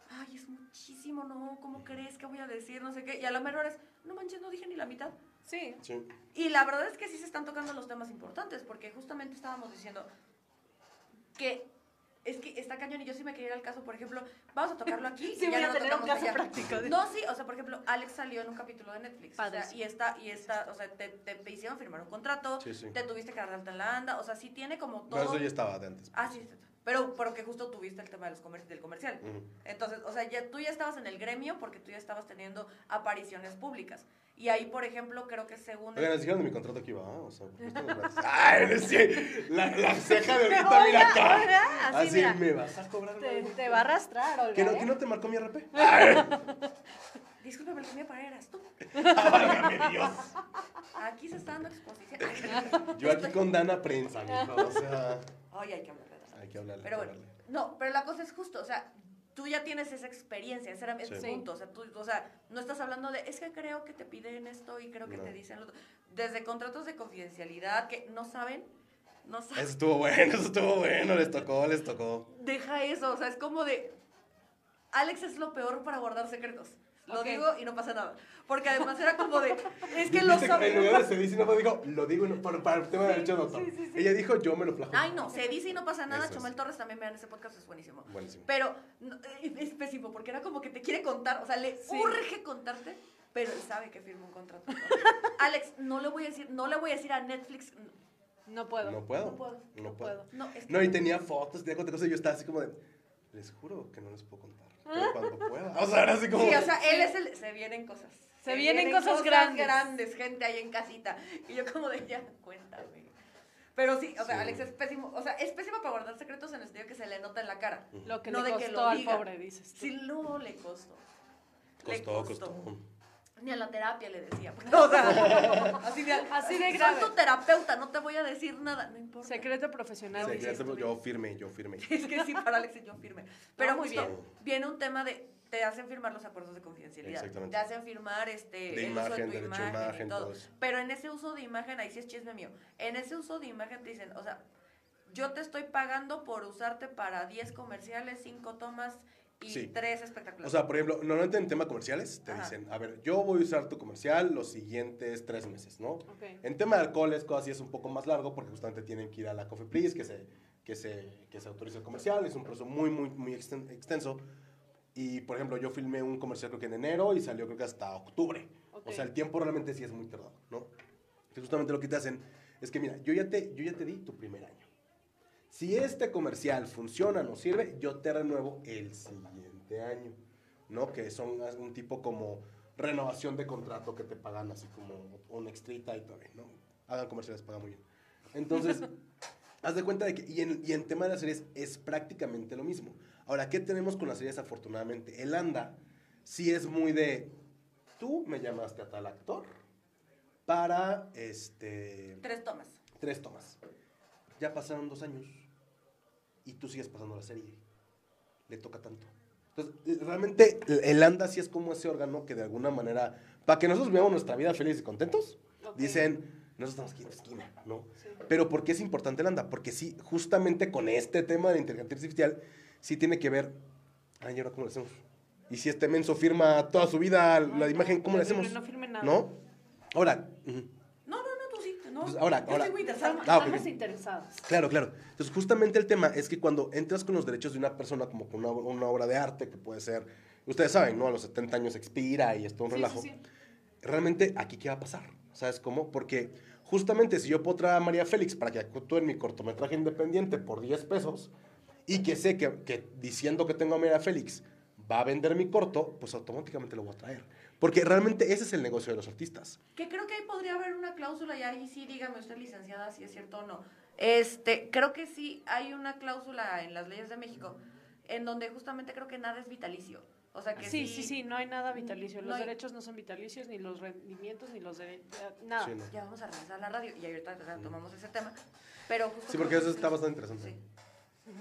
[0.09, 2.81] Ay, es muchísimo, no, ¿cómo crees que voy a decir?
[2.81, 3.19] No sé qué.
[3.19, 5.09] Y a la mejor es, no manches, no dije ni la mitad.
[5.45, 6.07] Sí, Sí.
[6.33, 9.71] Y la verdad es que sí se están tocando los temas importantes, porque justamente estábamos
[9.71, 10.05] diciendo
[11.37, 11.67] que
[12.25, 14.21] es que está cañón y yo sí me quería ir al caso, por ejemplo,
[14.53, 15.35] vamos a tocarlo aquí.
[15.39, 16.33] Sí, y ya voy a no lo tener un caso allá.
[16.33, 16.75] práctico.
[16.89, 19.39] No, sí, o sea, por ejemplo, Alex salió en un capítulo de Netflix.
[19.39, 22.59] o sea, y está, y está, o sea, te, te, te hicieron firmar un contrato,
[22.61, 22.89] Sí, sí.
[22.91, 25.19] te tuviste que dar de alta en la anda, o sea, sí tiene como todo.
[25.19, 26.11] Pero eso ya estaba de antes.
[26.15, 26.47] Ah, sí,
[26.83, 29.19] pero porque justo tuviste el tema de los comer- del comercial.
[29.21, 29.43] Ujú.
[29.63, 32.67] Entonces, o sea, ya, tú ya estabas en el gremio porque tú ya estabas teniendo
[32.89, 34.05] apariciones públicas.
[34.37, 35.97] Y ahí, por ejemplo, creo que según...
[35.97, 37.47] Oigan, les dijeron de mi contrato aquí va, o sea.
[38.23, 38.67] Ay,
[39.49, 41.41] la, la ceja de ahorita, mira acá.
[41.41, 42.33] Hola, así, Así, mira.
[42.33, 43.15] me vas a cobrar.
[43.19, 44.53] Te, te va a arrastrar, Olga.
[44.53, 44.77] ¿Que no, ¿eh?
[44.77, 45.55] que no te marcó mi RP?
[47.45, 48.59] Discúlpame, el que me eras tú.
[48.93, 50.11] Válgame Dios.
[50.95, 52.97] Aquí se está dando exposición.
[52.97, 55.21] Yo aquí con Dana Prensa, mijo, o sea,
[55.51, 56.83] Ay, hay que hablar de hay que hablarle.
[56.83, 57.13] Pero bueno,
[57.47, 58.91] no, pero la cosa es justo, o sea,
[59.35, 61.13] tú ya tienes esa experiencia, ese era Sí.
[61.29, 64.05] punto, o sea, tú, o sea, no estás hablando de, es que creo que te
[64.05, 65.23] piden esto y creo que No.
[65.23, 65.75] te dicen lo otro.
[66.11, 68.63] Desde contratos de confidencialidad que no saben,
[69.25, 69.59] no saben.
[69.63, 72.27] Eso estuvo bueno, eso estuvo bueno, les tocó, les tocó.
[72.39, 73.93] Deja eso, o sea, es como de,
[74.93, 76.69] Alex es lo peor para guardar secretos.
[77.07, 78.15] Lo digo y no pasa nada.
[78.47, 79.51] Porque además era como de,
[79.97, 80.75] es que lo Viste, En saben.
[80.85, 83.13] lugar de se dice y no digo, lo digo no, para, para el tema del
[83.13, 83.65] Sí, derecho de autor.
[83.65, 83.99] sí, sí, sí.
[83.99, 84.91] Ella dijo, yo me lo plajo.
[84.95, 86.25] Ay, no, se dice y no pasa nada.
[86.25, 86.37] Eso es.
[86.37, 88.03] Chomel Torres también vean ese podcast, es buenísimo.
[88.11, 88.43] Buenísimo.
[88.47, 91.77] Pero no, eh, es pésimo, porque era como que te quiere contar, o sea, le
[91.77, 91.95] Sí.
[91.99, 92.97] urge contarte,
[93.33, 94.65] pero él sabe que firma un contrato.
[95.39, 97.73] Alex, no le voy a decir, no le voy a decir a Netflix,
[98.47, 98.91] No puedo.
[98.91, 99.31] No puedo.
[99.31, 100.17] No puedo, No no puedo.
[100.23, 100.25] puedo.
[100.33, 102.61] no, es que No, y tenía fotos, tenía cuántas cosas y yo estaba así como
[102.61, 102.69] de,
[103.33, 104.67] les juro que no les puedo contar.
[104.85, 105.73] Pero cuando pueda.
[105.79, 106.43] O sea, era así como.
[106.43, 108.11] Sí, o sea, él es el, se vienen cosas.
[108.41, 109.65] Se vienen cosas grandes.
[109.65, 111.17] grandes, gente ahí en casita.
[111.47, 112.83] Y yo como de, ya, cuéntame.
[113.75, 114.41] Pero sí, o sea, Sí.
[114.41, 117.07] Alex es pésimo, o sea, es pésimo para guardar secretos en el sentido que se
[117.07, 117.85] le nota en la cara.
[118.05, 119.17] Lo que No le de que costó lo al diga.
[119.17, 119.79] pobre, dices tú.
[119.79, 120.95] Sí, no le costó.
[121.85, 122.77] Le Costó, costó.
[123.41, 124.53] Ni a la terapia le decía.
[124.73, 125.09] O sea,
[125.83, 126.99] así de, Así de soy grave.
[127.01, 128.87] tu terapeuta, no te voy a decir nada.
[128.87, 129.27] No importa.
[129.27, 130.25] Secreto profesional.
[130.25, 130.77] Tú.
[130.77, 131.77] yo firme, yo firme.
[131.89, 133.25] Es que sí, para Alex yo firme.
[133.55, 134.17] Pero No, muy bien.
[134.41, 137.19] viene un tema de, te hacen firmar los acuerdos de confidencialidad.
[137.23, 137.57] Exactamente.
[137.57, 140.33] Te hacen firmar este, De el uso de imagen, tu imagen, imagen, y todo.
[140.59, 142.49] Pero en ese uso de imagen, ahí sí es chisme mío.
[142.77, 144.39] En ese uso de imagen te dicen, o sea,
[145.13, 148.97] yo te estoy pagando por usarte para 10 comerciales, 5 tomas
[149.41, 149.67] y Sí.
[149.67, 150.47] 3 espectaculares.
[150.47, 152.41] O sea, por ejemplo, normalmente en tema comerciales te Ajá.
[152.43, 155.91] dicen, a ver, yo voy a usar tu comercial los siguientes tres meses, ¿no?
[155.93, 156.23] Ok.
[156.43, 159.21] En tema de alcoholes, cosas así es un poco más largo porque justamente tienen que
[159.21, 160.25] ir a la Cofepris, que se,
[160.63, 164.17] que se, que se autorice el comercial, es un proceso muy, muy, muy exten- extenso.
[164.95, 167.65] Y, por ejemplo, yo filmé un comercial creo que en enero y salió creo que
[167.65, 168.47] hasta octubre.
[168.85, 170.67] O sea, el tiempo realmente sí es muy tardado, ¿no?
[171.29, 172.21] Entonces, justamente lo que te hacen
[172.61, 174.64] es que, mira, yo ya te, yo ya te di tu primer año.
[175.55, 180.11] Si este comercial funciona, nos sirve, yo te renuevo el siguiente año,
[180.67, 180.91] ¿no?
[180.91, 182.41] Que son un tipo como
[182.75, 186.43] renovación de contrato que te pagan así como un extrita y todo bien, ¿no?
[186.87, 187.81] Hagan comerciales, pagan muy bien.
[188.33, 188.81] Entonces,
[189.61, 192.57] haz de cuenta de que, y en, y en tema de las series es prácticamente
[192.57, 192.93] lo mismo.
[193.25, 195.23] Ahora, ¿qué tenemos con las series afortunadamente?
[195.23, 195.77] El ANDA
[196.25, 197.31] sí es muy de,
[197.97, 199.45] tú me llamaste a tal actor
[200.45, 202.67] para, este, Tres tomas.
[202.99, 203.57] tres tomas.
[204.41, 205.44] Ya pasaron dos años
[206.45, 207.53] y tú sigues pasando la serie.
[208.47, 209.05] Le toca tanto.
[209.57, 213.67] Entonces, realmente el- ANDA sí es como ese órgano que de alguna manera, para que
[213.67, 215.39] nosotros veamos nuestra vida felices y contentos,
[215.77, 216.25] dicen,
[216.57, 217.83] nosotros estamos aquí en la esquina, ¿no?
[218.01, 218.09] Sí.
[218.27, 219.49] Pero ¿por qué es importante el ANDA?
[219.49, 222.41] Porque sí, justamente con este tema de la inteligencia artificial,
[222.81, 223.51] sí tiene que ver,
[224.21, 224.89] ay, ¿y ahora cómo le hacemos?
[225.49, 228.51] Y si este menso firma toda su vida la imagen, ¿cómo le hacemos?
[228.51, 229.05] No firme nada.
[229.05, 229.31] ¿No?
[229.93, 230.27] Ahora.
[230.45, 230.63] No,
[231.95, 232.01] no.
[232.01, 233.11] Pues ahora- Yo ahora- estoy muy interesada.
[233.13, 233.67] Estamos, Ah, ok, estamos ok.
[233.71, 234.35] interesados.
[234.47, 234.91] Claro, claro.
[235.11, 238.27] Entonces, justamente el tema es que cuando entras con los derechos de una persona, como
[238.27, 240.05] con una, una obra de arte, que puede ser,
[240.45, 241.07] ustedes saben, ¿no?
[241.07, 243.01] A los 70 años expira y es todo un Sí, relajo.
[243.01, 243.15] sí, sí.
[243.81, 245.03] Realmente, ¿aquí qué va a pasar?
[245.31, 245.91] ¿Sabes cómo?
[245.91, 246.31] Porque
[246.63, 250.37] justamente si yo puedo traer a María Félix para que actúe en mi cortometraje independiente
[250.37, 251.31] por 10 pesos
[251.85, 254.43] y que sé que, que diciendo que tengo a María Félix
[254.91, 257.23] va a vender mi corto, pues automáticamente lo voy a traer.
[257.59, 259.59] Porque realmente ese es el negocio de los artistas.
[259.75, 263.03] Que creo que ahí podría haber una cláusula, y ahí sí dígame usted, licenciada, si
[263.03, 263.63] es cierto o no.
[263.97, 267.55] Este, creo que sí hay una cláusula en las leyes de México
[268.07, 270.03] en donde justamente creo que nada es vitalicio.
[270.33, 272.21] O sea que Sí, sí, sí, no hay nada vitalicio.
[272.21, 275.07] No Los hay- derechos no son vitalicios, ni los rendimientos, ni los derechos.
[275.43, 275.65] Nada.
[275.65, 275.89] Sí, no.
[275.91, 278.31] Ya vamos a regresar a la radio y ahorita tomamos ese tema.
[278.89, 280.49] Pero justo Sí, porque eso está bastante interesante.
[280.51, 281.31] Sí.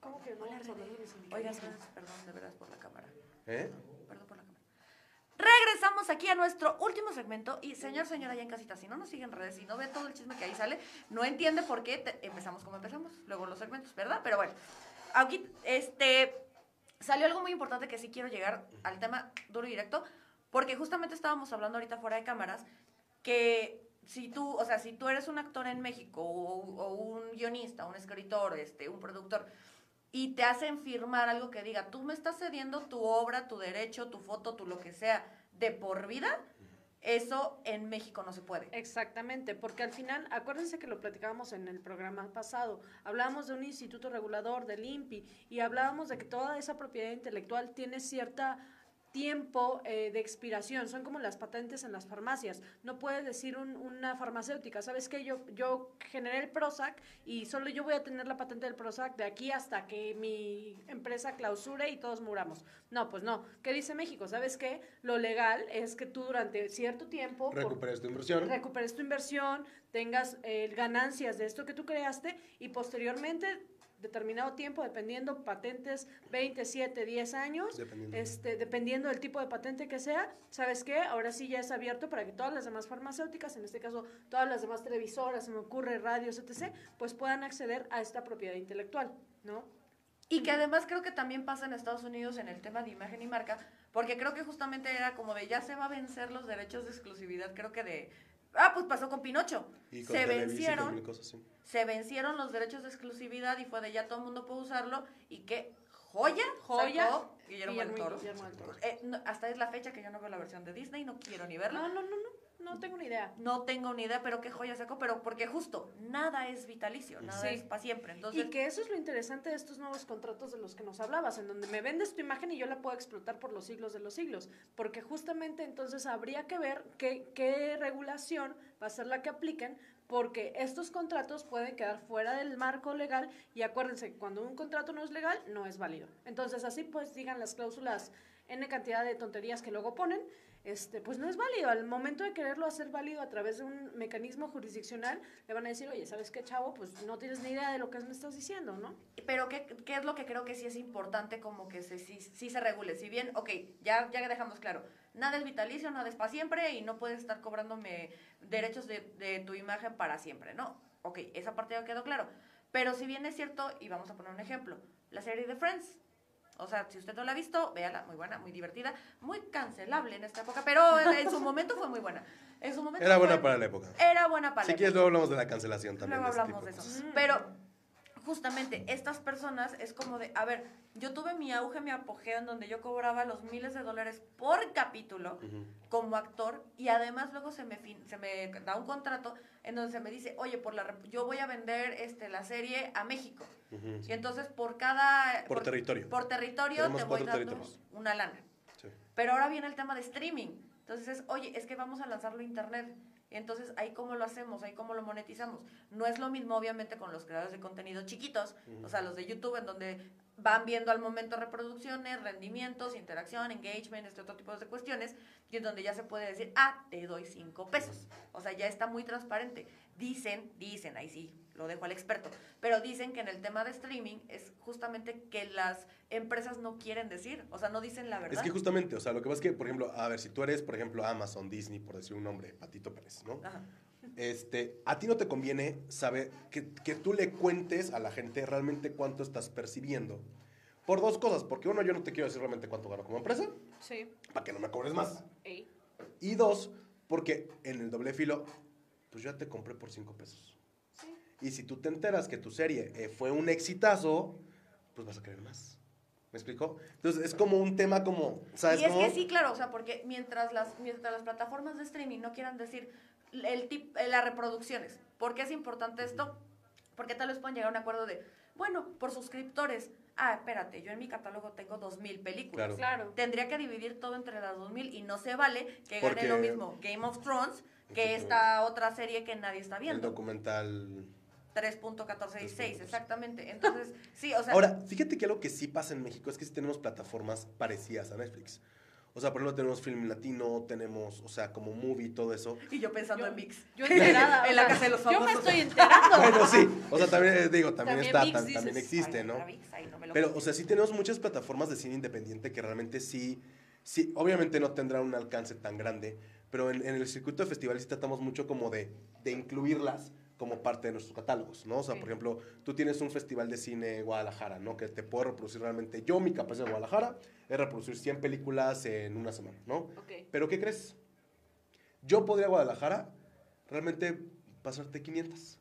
[0.00, 0.74] ¿Cómo que no Hola, René.
[1.34, 1.54] Oigan,
[1.94, 3.08] perdón, de veras por la cámara.
[3.46, 3.72] ¿Eh?
[4.06, 4.60] Perdón por la cámara.
[6.14, 9.24] Aquí a nuestro último segmento y señor, señora, ya en casita, si no nos sigue
[9.24, 10.78] en redes, si no ve todo el chisme que ahí sale,
[11.08, 14.20] no entiende por qué empezamos como empezamos, luego los segmentos, ¿verdad?
[14.22, 14.52] Pero bueno,
[15.14, 16.36] aquí, este,
[17.00, 20.04] salió algo muy importante que sí quiero llegar al tema duro y directo,
[20.50, 22.66] porque justamente estábamos hablando ahorita fuera de cámaras,
[23.22, 27.32] que si tú, o sea, si tú eres un actor en México o, o un
[27.32, 29.46] guionista, un escritor, este, un productor,
[30.12, 34.10] y te hacen firmar algo que diga, tú me estás cediendo tu obra, tu derecho,
[34.10, 35.26] tu foto, tu lo que sea,
[35.58, 36.40] de por vida,
[37.04, 38.66] eso en México no se puede.
[38.72, 43.62] Exactamente, porque al final, acuérdense que lo platicábamos en el programa pasado, hablábamos de un
[43.62, 48.58] instituto regulador, del INPI, y hablábamos de que toda esa propiedad intelectual tiene cierta
[49.14, 52.60] tiempo eh, de expiración, son como las patentes en las farmacias.
[52.82, 55.22] No puede decir un- una farmacéutica, ¿sabes qué?
[55.24, 59.14] Yo, yo generé el Prozac y solo yo voy a tener la patente del Prozac
[59.16, 62.64] de aquí hasta que mi empresa clausure y todos muramos.
[62.90, 63.44] No, pues no.
[63.62, 64.26] ¿Qué dice México?
[64.26, 64.80] ¿Sabes qué?
[65.02, 67.50] Lo legal es que tú durante cierto tiempo...
[67.50, 68.48] por- Recuperes tu inversión.
[68.48, 73.64] recuperes tu inversión, tengas eh, ganancias de esto que tú creaste y posteriormente,
[74.04, 78.16] determinado tiempo, dependiendo patentes, 20, 7, 10 años, Dependiendo.
[78.16, 80.98] este, dependiendo del tipo de patente que sea, ¿sabes qué?
[81.00, 84.48] Ahora sí ya es abierto para que todas las demás farmacéuticas, en este caso todas
[84.48, 89.12] las demás televisoras, se me ocurre, radios, etc., pues puedan acceder a esta propiedad intelectual,
[89.42, 89.64] ¿no?
[90.28, 93.20] Y que además creo que también pasa en Estados Unidos en el tema de imagen
[93.20, 93.58] y marca,
[93.92, 96.90] porque creo que justamente era como de ya se va a vencer los derechos de
[96.90, 98.10] exclusividad, creo que de...
[98.56, 99.66] Ah, pues pasó con Pinocho.
[99.90, 101.44] Y con se y vencieron, cosas así.
[101.64, 105.04] se vencieron los derechos de exclusividad y fue de ya todo el mundo puede usarlo
[105.28, 105.72] y qué
[106.12, 108.16] joya, Joya, sacó Guillermo, del Toro.
[108.18, 108.72] Guillermo del Toro.
[108.82, 111.18] Eh, no, hasta es la fecha que yo no veo la versión de Disney, no
[111.18, 111.80] quiero ni verla.
[111.80, 112.28] No, no, no, no,
[112.58, 113.32] no tengo ni idea.
[113.38, 117.40] No tengo ni idea, pero qué joya sacó, pero porque justo nada es vitalicio, nada
[117.40, 117.48] Sí.
[117.48, 118.12] es para siempre.
[118.14, 121.00] Entonces, Y que eso es lo interesante de estos nuevos contratos de los que nos
[121.00, 123.92] hablabas, en donde me vendes tu imagen y yo la puedo explotar por los siglos
[123.92, 124.48] de los siglos.
[124.74, 129.78] Porque justamente entonces habría que ver qué, qué regulación va a ser la que apliquen,
[130.06, 134.92] porque estos contratos pueden quedar fuera del marco legal y acuérdense que cuando un contrato
[134.92, 136.08] no es legal, no es válido.
[136.24, 138.12] Entonces así pues digan las cláusulas
[138.46, 140.20] N cantidad de tonterías que luego ponen,
[140.64, 141.68] este, pues no es válido.
[141.68, 145.68] Al momento de quererlo hacer válido a través de un mecanismo jurisdiccional, le van a
[145.68, 146.74] decir, oye, ¿sabes qué, chavo?
[146.74, 148.94] Pues no tienes ni idea de lo que me estás diciendo, ¿no?
[149.26, 152.60] Pero ¿qué, es lo que creo que sí es importante como que se, sí, se
[152.60, 152.96] regule?
[152.96, 153.50] Si bien, ok,
[153.82, 157.40] ya, ya dejamos claro, nada es vitalicio, nada es para siempre y no puedes estar
[157.42, 158.10] cobrándome
[158.40, 160.80] derechos de, de tu imagen para siempre, ¿no?
[161.02, 162.26] Ok, esa parte ya quedó claro.
[162.72, 164.78] Pero si bien es cierto, y vamos a poner un ejemplo,
[165.10, 165.98] la serie de Friends.
[166.58, 170.16] O sea, si usted no la ha visto, véala, muy buena, muy divertida, muy cancelable
[170.16, 172.22] en esta época, pero en, su momento fue muy buena.
[172.60, 173.88] En su momento Era buena fue- para la época.
[173.98, 176.20] Era buena para Si la quieres, luego hablamos de la cancelación también.
[176.20, 177.10] Luego de ese hablamos de eso.
[177.14, 177.63] Pero
[178.24, 182.46] justamente estas personas es como de, a ver, yo tuve mi auge, mi apogeo en
[182.46, 185.38] donde yo cobraba los miles de dólares por capítulo
[185.88, 189.92] como actor y además luego se me fin- se me da un contrato en donde
[189.92, 193.44] se me dice, "Oye, por la yo voy a vender este la serie a México."
[194.06, 196.08] Y entonces por cada Por territorio.
[196.08, 197.60] por territorio Tenemos te voy dando
[197.92, 198.40] una lana.
[198.80, 198.88] Sí.
[199.14, 200.60] Pero ahora viene el tema de streaming.
[200.80, 202.94] Entonces es, oye, es que vamos a lanzarlo a internet.
[203.36, 205.60] Entonces ahí cómo lo hacemos, ahí cómo lo monetizamos.
[205.90, 209.26] No es lo mismo, obviamente, con los creadores de contenido chiquitos, o sea, los de
[209.26, 214.66] YouTube, en donde van viendo al momento reproducciones, rendimientos, interacción, engagement, este otro tipo de
[214.66, 215.14] cuestiones,
[215.50, 218.08] y en donde ya se puede decir, ah, te doy cinco pesos.
[218.32, 219.66] O sea, ya está muy transparente.
[219.96, 222.30] Dicen, dicen, ahí sí, lo dejo al experto,
[222.60, 227.08] pero dicen que en el tema de streaming es justamente que las empresas no quieren
[227.08, 228.38] decir, o sea, no dicen la verdad.
[228.38, 230.30] Es que justamente, o sea, lo que pasa es que, por ejemplo, a ver, si
[230.30, 233.40] tú eres, por ejemplo, Amazon, Disney, por decir un nombre, Patito Pérez, ¿no?
[233.44, 233.62] Ajá.
[234.16, 238.44] Este, a ti no te conviene saber que, que tú le cuentes a la gente
[238.46, 240.20] realmente cuánto estás percibiendo.
[240.86, 243.48] Por dos cosas, porque uno, yo no te quiero decir realmente cuánto gano como empresa,
[243.80, 244.10] Sí.
[244.32, 245.24] para que no me cobres más.
[245.42, 245.70] Ey.
[246.20, 246.70] Y dos,
[247.08, 248.44] porque en el doble filo,
[249.10, 250.58] pues yo ya te compré por cinco pesos.
[251.00, 251.06] Sí.
[251.40, 254.38] Y si tú te enteras que tu serie eh, fue un exitazo,
[254.94, 255.78] pues vas a querer más.
[256.32, 256.76] ¿Me explico?
[256.96, 259.04] Entonces es como un tema como, ¿sabes Y es cómo?
[259.04, 262.58] que sí, claro, o sea, porque mientras las, mientras las plataformas de streaming no quieran
[262.58, 262.90] decir
[263.42, 266.38] el tip, eh, las reproducciones, ¿por qué es importante esto?
[266.94, 268.22] Porque tal vez puedan llegar a un acuerdo de,
[268.54, 272.74] bueno, por suscriptores, ah, espérate, yo en mi catálogo tengo 2.000 películas.
[272.74, 272.76] Claro.
[272.76, 273.12] Claro.
[273.16, 276.38] Tendría que dividir todo entre las 2.000 y no se vale que Porque- gane lo
[276.38, 280.08] mismo Game of Thrones que esta otra serie que nadie está El viendo.
[280.08, 281.04] documental
[281.54, 282.82] 3.146, 3.14.
[282.82, 283.50] exactamente.
[283.50, 284.52] Entonces, sí, o sea...
[284.54, 288.10] Ahora, fíjate que algo que sí pasa en México es que sí tenemos plataformas parecidas
[288.10, 288.60] a Netflix.
[289.16, 292.58] O sea, por ejemplo, tenemos Film Latino, tenemos, o sea, como Movie, todo eso.
[292.70, 293.56] y yo pensando Yo- en Mix.
[293.76, 294.44] Yo enterada.
[294.48, 295.38] En la casa de los Yo me famosos.
[295.38, 296.16] estoy enterando.
[296.18, 296.68] Bueno, sí.
[296.90, 298.76] O sea, también, eh, digo, también, También está, tam- también dices.
[298.82, 299.46] existe, ¿no?
[299.46, 302.50] Mix, ay, no me lo Pero, o sea, sí tenemos muchas plataformas de cine independiente
[302.50, 303.40] que realmente sí,
[303.84, 306.18] sí, obviamente no tendrán un alcance tan grande,
[306.50, 308.90] pero en, en el circuito de festivales sí tratamos mucho como de,
[309.22, 311.78] de incluirlas como parte de nuestros catálogos, ¿no?
[311.78, 312.00] O sea, Sí.
[312.00, 314.76] por ejemplo, tú tienes un festival de cine Guadalajara, ¿no?
[314.76, 317.16] Que te puedo reproducir realmente, yo mi capacidad de Guadalajara
[317.48, 319.88] es reproducir 100 películas en una semana, ¿no?
[320.30, 320.96] Pero ¿qué crees?
[322.02, 323.14] Yo podría a Guadalajara
[323.68, 324.18] realmente
[324.62, 325.60] pasarte 500.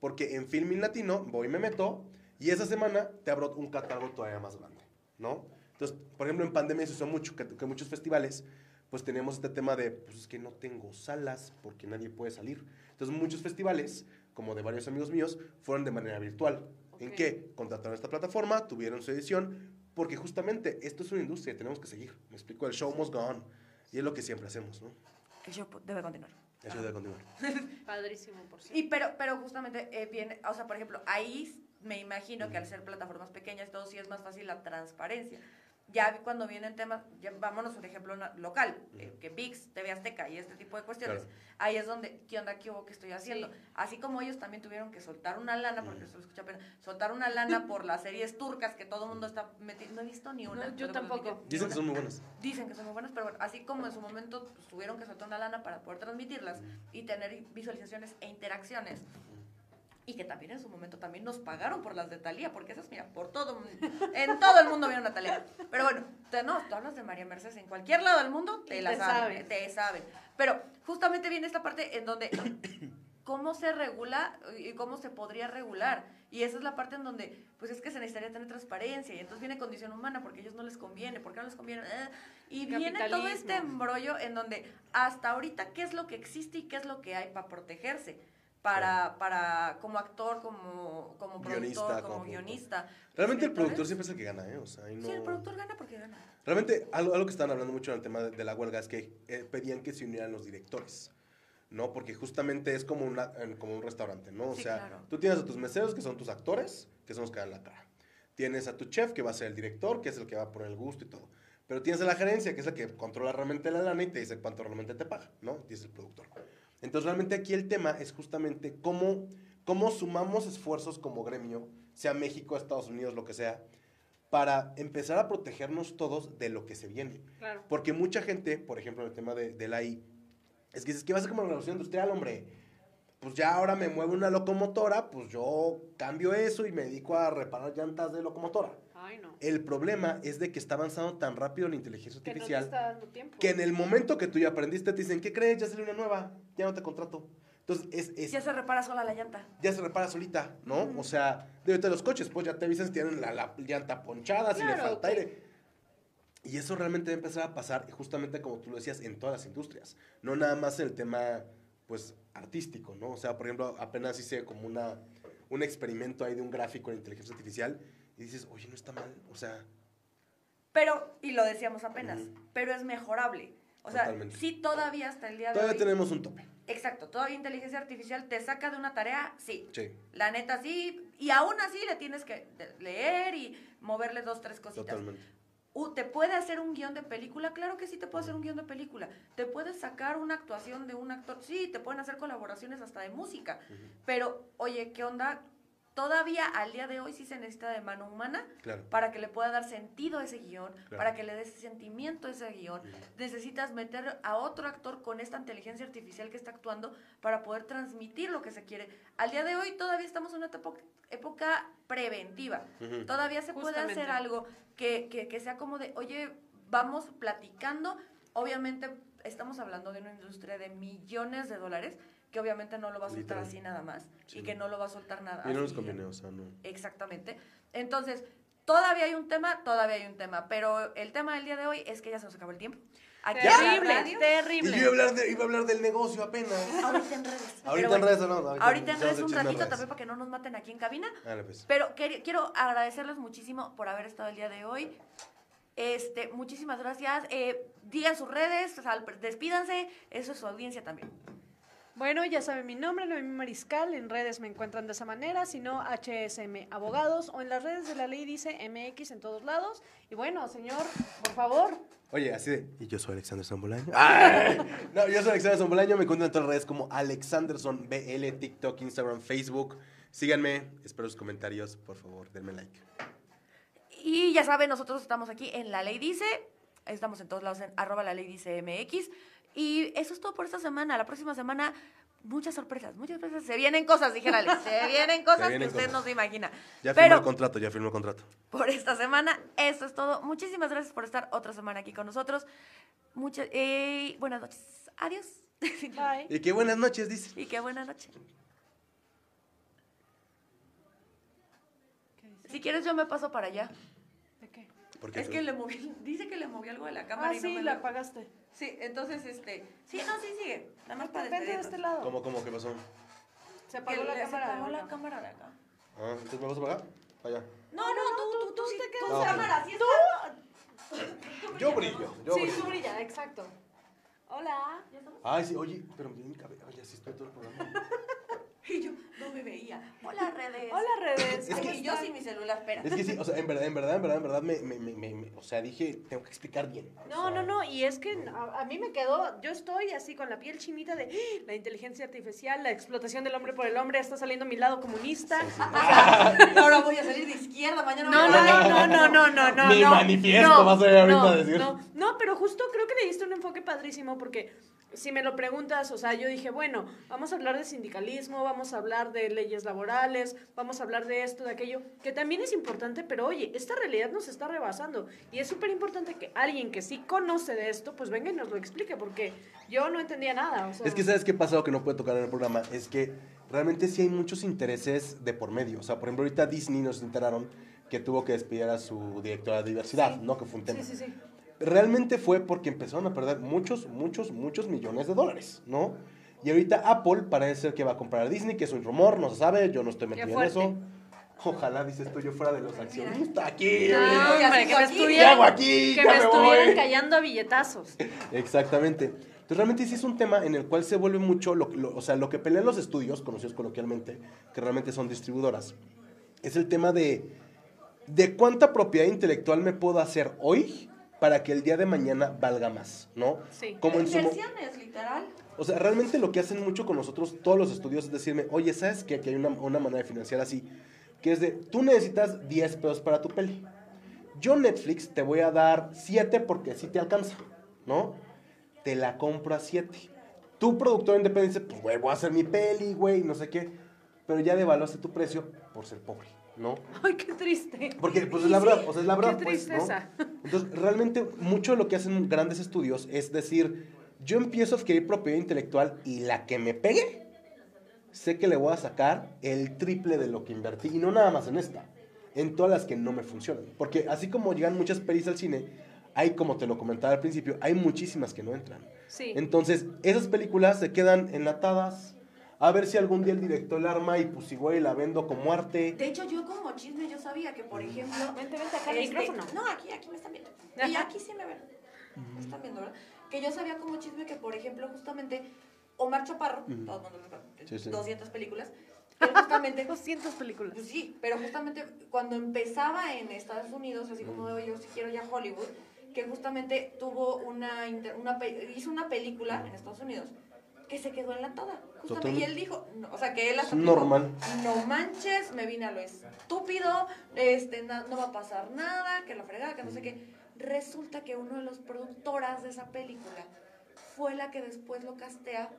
[0.00, 2.04] Porque en Filmin Latino voy y me meto
[2.40, 4.82] y esa semana te abro un catálogo todavía más grande,
[5.18, 5.46] ¿no?
[5.72, 8.44] Entonces, por ejemplo, en pandemia se usó mucho, que, que muchos festivales,
[8.90, 12.64] pues teníamos este tema de, pues es que no tengo salas porque nadie puede salir.
[12.90, 16.68] Entonces, muchos festivales, como de varios amigos míos, fueron de manera virtual.
[16.98, 17.14] ¿En Ok.
[17.14, 17.52] qué?
[17.54, 22.14] Contrataron esta plataforma, tuvieron su edición, porque justamente esto es una industria, tenemos que seguir.
[22.30, 23.44] Me explico, el show must go on.
[23.90, 24.92] Y es lo que siempre hacemos, ¿no?
[25.44, 26.30] El show debe continuar.
[26.62, 27.20] Eso debe continuar.
[27.86, 28.78] Padrísimo, por cierto.
[28.78, 32.66] Y pero, pero justamente eh, viene, o sea, por ejemplo, ahí me imagino que al
[32.66, 35.40] ser plataformas pequeñas todo sí es más fácil la transparencia.
[35.92, 40.38] Ya cuando vienen temas, ya vámonos un ejemplo local, eh, que VIX, TV Azteca y
[40.38, 41.36] este tipo de cuestiones, Claro.
[41.58, 43.48] ahí es donde, ¿qué onda, qué hubo, qué estoy haciendo?
[43.48, 43.54] Sí.
[43.74, 47.12] Así como ellos también tuvieron que soltar una lana, porque eso lo escucha apenas, soltar
[47.12, 50.32] una lana por las series turcas que todo el mundo está metiendo, no he visto
[50.32, 50.68] ni una.
[50.68, 51.44] No, yo tampoco.
[51.48, 52.22] Dicen que son muy buenas.
[52.40, 55.04] Dicen que son muy buenas, pero bueno, así como en su momento pues, tuvieron que
[55.04, 56.62] soltar una lana para poder transmitirlas
[56.92, 59.02] y tener visualizaciones e interacciones.
[60.04, 62.90] Y que también en su momento también nos pagaron por las de Talía, porque esas,
[62.90, 63.62] mira, por todo,
[64.14, 65.44] en todo el mundo vieron a Talía.
[65.70, 68.82] Pero bueno, te, no, tú hablas de María Mercedes en cualquier lado del mundo, te
[68.82, 70.02] la saben, te saben.
[70.36, 72.30] Pero justamente viene esta parte en donde
[73.24, 76.04] cómo se regula y cómo se podría regular.
[76.32, 79.14] Y esa es la parte en donde, pues es que se necesitaría tener transparencia.
[79.14, 81.82] Y entonces viene condición humana, porque a ellos no les conviene, porque no les conviene.
[81.82, 82.08] Eh,
[82.48, 86.62] Y viene todo este embrollo en donde hasta ahorita qué es lo que existe y
[86.62, 88.18] qué es lo que hay para protegerse.
[88.62, 92.88] Para, para, como actor, como, como Guionista, productor, como como, guionista.
[93.16, 94.56] Realmente el productor siempre es el que gana, ¿eh?
[94.56, 95.04] O sea, no...
[95.04, 96.16] Sí, el productor gana porque gana.
[96.46, 98.86] Realmente, algo, algo que estaban hablando mucho en el tema de, de la huelga es
[98.86, 101.10] que eh, pedían que se unieran los directores,
[101.70, 101.92] ¿no?
[101.92, 104.50] Porque justamente es como, una, como un restaurante, ¿no?
[104.50, 105.02] O Sí, sea, claro.
[105.10, 107.62] tú tienes a tus meseros, que son tus actores, que son los que dan la
[107.64, 107.84] cara.
[108.36, 110.42] Tienes a tu chef, que va a ser el director, que es el que va
[110.42, 111.28] a poner el gusto y todo.
[111.66, 114.20] Pero tienes a la gerencia, que es la que controla realmente la lana y te
[114.20, 115.58] dice cuánto realmente te paga, ¿no?
[115.68, 116.26] Es el productor.
[116.82, 119.28] Entonces, realmente aquí el tema es justamente cómo,
[119.64, 123.62] cómo sumamos esfuerzos como gremio, sea México, Estados Unidos, lo que sea,
[124.30, 127.22] para empezar a protegernos todos de lo que se viene.
[127.38, 127.62] Claro.
[127.68, 130.02] Porque mucha gente, por ejemplo, en el tema de, de la I,
[130.72, 132.46] es que dices, ¿qué va a ser como la revolución industrial, hombre?
[133.20, 137.30] Pues ya ahora me mueve una locomotora, pues yo cambio eso y me dedico a
[137.30, 138.72] reparar llantas de locomotora.
[138.94, 139.36] Ay, no.
[139.40, 142.64] El problema es de que está avanzando tan rápido la inteligencia Que no te artificial
[142.64, 143.36] está dando tiempo.
[143.38, 145.58] que en el momento que tú ya aprendiste te dicen, ¿qué crees?
[145.60, 147.28] Ya salió una nueva, ya no te contrato.
[147.60, 149.46] Entonces, es, es- Ya se repara sola la llanta.
[149.62, 150.92] ya se repara solita, ¿no?
[150.98, 154.52] O sea, de los coches, pues ya te avisan si tienen la, la llanta ponchada,
[154.54, 155.42] si le Claro, falta que- aire.
[156.44, 159.36] Y eso realmente va a empezar a pasar, justamente como tú lo decías, en todas
[159.38, 159.96] las industrias.
[160.22, 161.44] No nada más en el tema,
[161.86, 163.10] pues, artístico, ¿no?
[163.10, 164.98] O sea, por ejemplo, apenas hice como una,
[165.50, 167.78] un experimento ahí de un gráfico en inteligencia artificial
[168.16, 169.14] y dices, oye, no está mal.
[169.30, 169.64] O sea,
[170.72, 172.18] Pero, y lo decíamos apenas,
[172.52, 173.54] pero es mejorable.
[173.82, 175.78] O sea, sí todavía hasta el día de todavía hoy.
[175.78, 176.46] tenemos un tope.
[176.68, 179.68] Exacto, todavía inteligencia artificial te saca de una tarea, sí.
[179.74, 184.60] Sí, La neta sí, y aún así le tienes que leer y moverle dos, tres
[184.60, 184.86] cositas.
[184.86, 185.20] totalmente.
[185.74, 187.54] Uh, ¿Te puede hacer un guion de película?
[187.54, 189.08] Claro que sí te puede hacer un guion de película.
[189.36, 191.38] ¿Te puedes sacar una actuación de un actor?
[191.42, 193.58] Sí, te pueden hacer colaboraciones hasta de música.
[194.04, 195.40] Pero, oye, ¿qué onda?
[195.94, 198.82] Todavía al día de hoy sí se necesita de mano humana Claro.
[198.88, 200.96] para que le pueda dar sentido a ese guion, Claro.
[200.96, 202.80] para que le des sentimiento a ese guion.
[203.18, 208.30] Necesitas meter a otro actor con esta inteligencia artificial que está actuando para poder transmitir
[208.30, 208.88] lo que se quiere.
[209.18, 210.80] Al día de hoy todavía estamos en una época,
[211.10, 212.64] época preventiva.
[213.06, 216.32] Todavía se puede hacer algo que, que, que sea como de, oye,
[216.70, 217.98] vamos platicando.
[218.32, 218.88] Obviamente
[219.24, 221.98] estamos hablando de una industria de millones de dólares
[222.32, 223.44] que obviamente no lo va a soltar Literal.
[223.44, 225.42] así nada más Sí, y que no lo va a soltar nada.
[225.44, 225.74] Y no nos así.
[225.76, 226.50] conviene, o sea, no.
[226.64, 227.38] Exactamente.
[227.72, 228.24] Entonces,
[228.64, 231.82] todavía hay un tema, todavía hay un tema, pero el tema del día de hoy
[231.86, 232.78] es que ya se nos acabó el tiempo.
[233.24, 234.70] Aquí Terrible, Y terrible.
[234.72, 236.50] yo iba a hablar, de- iba a hablar del negocio apenas.
[236.82, 237.62] ahorita en redes.
[237.64, 238.34] Ahorita en redes, ¿no?
[238.34, 239.68] Ahorita, Ahorita en redes un ratito redes.
[239.68, 241.06] también para que no nos maten aquí en cabina.
[241.24, 241.64] Dale, pues.
[241.68, 244.96] Pero quiero agradecerles muchísimo por haber estado el día de hoy.
[245.76, 247.24] Este, muchísimas gracias.
[247.30, 249.88] Eh, digan sus redes, sal- despídanse.
[250.10, 251.10] Eso es su audiencia también.
[251.94, 255.60] Bueno, ya saben mi nombre, Noemí Mariscal, en redes me encuentran de esa manera, si
[255.60, 259.82] no, HSM Abogados, o en las redes de la ley dice MX en todos lados.
[260.08, 260.82] Y bueno, señor,
[261.22, 261.78] por favor,
[262.14, 262.66] Oye, así de.
[262.78, 263.90] Y yo soy Alexander Zambolaño.
[263.94, 264.58] ¡Ay!
[264.92, 265.96] No, yo soy Alexander Zambolaño.
[265.96, 269.78] Me encuentran en todas las redes como Alexanderson BL, TikTok, Instagram, Facebook.
[270.10, 270.68] Síganme.
[270.84, 271.76] Espero sus comentarios.
[271.76, 272.80] Por favor, denme like.
[274.04, 276.26] Y ya saben, nosotros estamos aquí en La Ley Dice.
[276.84, 279.08] Estamos en todos lados en arroba la ley dice MX.
[279.54, 280.96] Y eso es todo por esta semana.
[280.96, 281.74] La próxima semana,
[282.24, 283.46] muchas sorpresas, muchas sorpresas.
[283.46, 284.62] Se vienen cosas, dijera Alex.
[284.62, 285.92] Se vienen cosas vienen que usted cosas.
[285.92, 286.50] no se imagina.
[286.82, 288.22] Ya firmó el contrato, ya firmó el contrato.
[288.50, 290.22] por esta semana, eso es todo.
[290.22, 292.46] Muchísimas gracias por estar otra semana aquí con nosotros.
[293.14, 294.90] Muchas, eh, buenas noches.
[294.96, 295.26] Adiós.
[295.60, 296.26] Bye.
[296.28, 297.38] Y qué buenas noches, dice.
[297.40, 298.08] Y qué buena noche.
[302.50, 303.70] Si quieres, yo me paso para allá.
[305.14, 307.48] Es que le moví, dice que le moví algo de la cámara Ah, y no
[307.48, 308.28] sí, me la lo- apagaste.
[308.52, 309.64] Sí, entonces, este...
[309.84, 310.72] Sí, no, sí, sigue.
[310.82, 312.02] Nada más para de este lado.
[312.02, 312.72] ¿Cómo, cómo, qué pasó?
[313.68, 314.52] Se apagó la le- se cámara.
[314.54, 315.50] apagó la cámara de acá.
[315.98, 316.84] Ah, ¿entonces me vas a pagar?
[317.24, 317.42] Allá.
[317.72, 321.58] No, no, tú, tú, tú, sí, te tú, quedas cámara, sí está.
[321.58, 322.56] Yo brillo, yo Sí, brillo.
[322.62, 323.46] tú brilla, exacto.
[324.28, 324.82] Hola.
[325.24, 326.64] Ay, sí, oye, pero bien cabello.
[326.68, 327.82] Oye, así estoy todo el programa.
[328.78, 329.80] Y yo no me veía.
[330.02, 330.72] Hola, redes.
[330.72, 331.38] Hola, redes.
[331.48, 332.04] Es ¿cómo que yo están?
[332.06, 332.82] sin mi celular, espera.
[332.82, 334.78] Es que sí, o sea, en verdad, en verdad, en verdad, en verdad, me, me,
[334.78, 336.88] me, me- me- o sea, dije, tengo que explicar bien.
[337.08, 340.30] No, no, no, y es que a, a mí me quedó, yo estoy así con
[340.30, 341.42] la piel chinita de ¡Ah!
[341.46, 345.38] la inteligencia artificial, la explotación del hombre por el hombre, está saliendo mi lado comunista.
[346.56, 349.52] Ahora voy a salir de izquierda, mañana No, voy a no, no, no, no, no,
[349.52, 349.66] no.
[349.74, 351.58] Mi no, manifiesto no, vas a ver ahorita no, a decir.
[351.58, 354.52] No, no, pero justo creo que le diste un enfoque padrísimo porque
[354.94, 358.72] si me lo preguntas, o sea, yo dije, bueno, vamos a hablar de sindicalismo, vamos
[358.72, 362.52] a hablar de leyes laborales, vamos a hablar de esto, de aquello, que también es
[362.52, 366.82] importante, pero oye, esta realidad nos está rebasando y es súper importante que alguien que
[366.82, 369.32] sí conoce de esto, pues venga y nos lo explique, porque
[369.68, 370.68] yo no entendía nada.
[370.68, 371.56] O sea, Es que ¿sabes qué pasa?
[371.56, 373.12] Lo que no puede tocar en el programa es que
[373.50, 375.78] realmente sí hay muchos intereses de por medio.
[375.80, 377.48] O sea, por ejemplo, ahorita Disney nos enteraron
[377.90, 380.20] que tuvo que despedir a su directora de diversidad, Sí.
[380.22, 380.38] ¿no?
[380.38, 380.82] Que fue un tema.
[380.82, 381.14] Sí, sí, sí.
[381.64, 385.94] Realmente fue porque empezaron a perder muchos, muchos, muchos millones de dólares, ¿no?
[386.44, 389.18] Y ahorita Apple parece ser que va a comprar a Disney, que es un rumor,
[389.18, 390.74] no se sabe, yo no estoy metido en eso.
[391.44, 393.88] Ojalá, dices tú, yo fuera de los accionistas aquí.
[393.90, 394.74] No, hombre, que me aquí.
[394.74, 395.94] ¿Qué estuvieran, hago aquí?
[395.96, 397.96] que me me estuvieran callando a billetazos.
[398.32, 399.06] Exactamente.
[399.06, 402.00] Entonces realmente sí es un tema en el cual se vuelve mucho, lo, lo- o
[402.00, 404.18] sea, lo que pelean los estudios, conocidos coloquialmente,
[404.54, 405.74] que realmente son distribuidoras,
[406.42, 407.24] es el tema de,
[408.06, 410.88] de cuánta propiedad intelectual me puedo hacer hoy
[411.22, 413.38] para que el día de mañana valga más, ¿no?
[413.48, 413.76] Sí.
[413.78, 415.28] Como en Inversiones, literal.
[415.56, 418.74] o sea, realmente lo que hacen mucho con nosotros, todos los estudios, es decirme, oye,
[418.74, 419.20] ¿sabes qué?
[419.20, 420.68] Que hay una, una manera de financiar así,
[421.20, 423.64] que es de, tú necesitas 10 pesos para tu peli.
[424.40, 427.36] Yo Netflix te voy a dar 7 porque sí te alcanza,
[427.86, 428.16] ¿no?
[428.82, 429.96] Te la compro a 7.
[430.58, 433.70] Tu productor independiente dice, pues, güey, voy a hacer mi peli, güey, no sé qué.
[434.26, 436.26] Pero ya devaluaste tu precio por ser pobre,
[436.56, 436.76] ¿no?
[437.02, 437.90] Ay, qué triste.
[438.00, 439.86] Porque, pues, es la verdad, o sea, es la verdad, Qué pues, ¿no?
[440.44, 443.88] Entonces, realmente, mucho de lo que hacen grandes estudios es decir,
[444.24, 447.26] yo empiezo a adquirir propiedad intelectual y la que me pegue,
[448.12, 450.88] sé que le voy a sacar el triple de lo que invertí.
[450.88, 451.86] Y no nada más en esta,
[452.34, 453.64] en todas las que no me funcionan.
[453.76, 455.66] Porque así como llegan muchas pelis al cine,
[456.14, 458.86] hay, como te lo comentaba al principio, hay muchísimas que no entran.
[459.08, 459.32] Sí.
[459.34, 462.14] Entonces, esas películas se quedan enlatadas.
[462.62, 465.52] A ver si algún día el director la arma y pues igual la vendo como
[465.52, 465.94] arte.
[465.94, 468.32] De hecho, yo como chisme, yo sabía que, por ejemplo...
[468.36, 469.42] Vente, vente acá al este, micrófono.
[469.52, 470.48] No, aquí, aquí me están viendo.
[470.76, 471.58] Y aquí sí me ven.
[472.34, 472.94] Me están viendo, ¿verdad?
[473.32, 475.42] Que yo sabía como chisme que, por ejemplo, justamente
[475.96, 476.84] Omar Chaparro, Ujú.
[476.84, 477.18] todo el mundo
[477.58, 477.90] lo Sí, sí.
[477.90, 478.70] 200 películas,
[479.18, 479.84] él justamente...
[479.86, 480.74] 200 películas.
[480.74, 484.86] Pues sí, pero justamente cuando empezaba en Estados Unidos, así como de, "Oye, yo sí
[484.94, 485.66] quiero ya Hollywood,
[486.14, 488.38] que justamente tuvo una, inter- una
[488.76, 490.28] hizo una película en Estados Unidos
[490.92, 491.80] que se quedó enlatada.
[492.02, 492.40] Justamente, Totalmente.
[492.40, 494.30] y él dijo, no, o sea, que él hasta Es dijo, normal.
[494.62, 499.34] no manches, me vine a lo estúpido, este, na- no va a pasar nada, que
[499.34, 500.22] la fregada, que no sé qué.
[500.56, 503.42] Resulta que uno de los productoras de esa película
[504.16, 505.70] fue la que después lo castea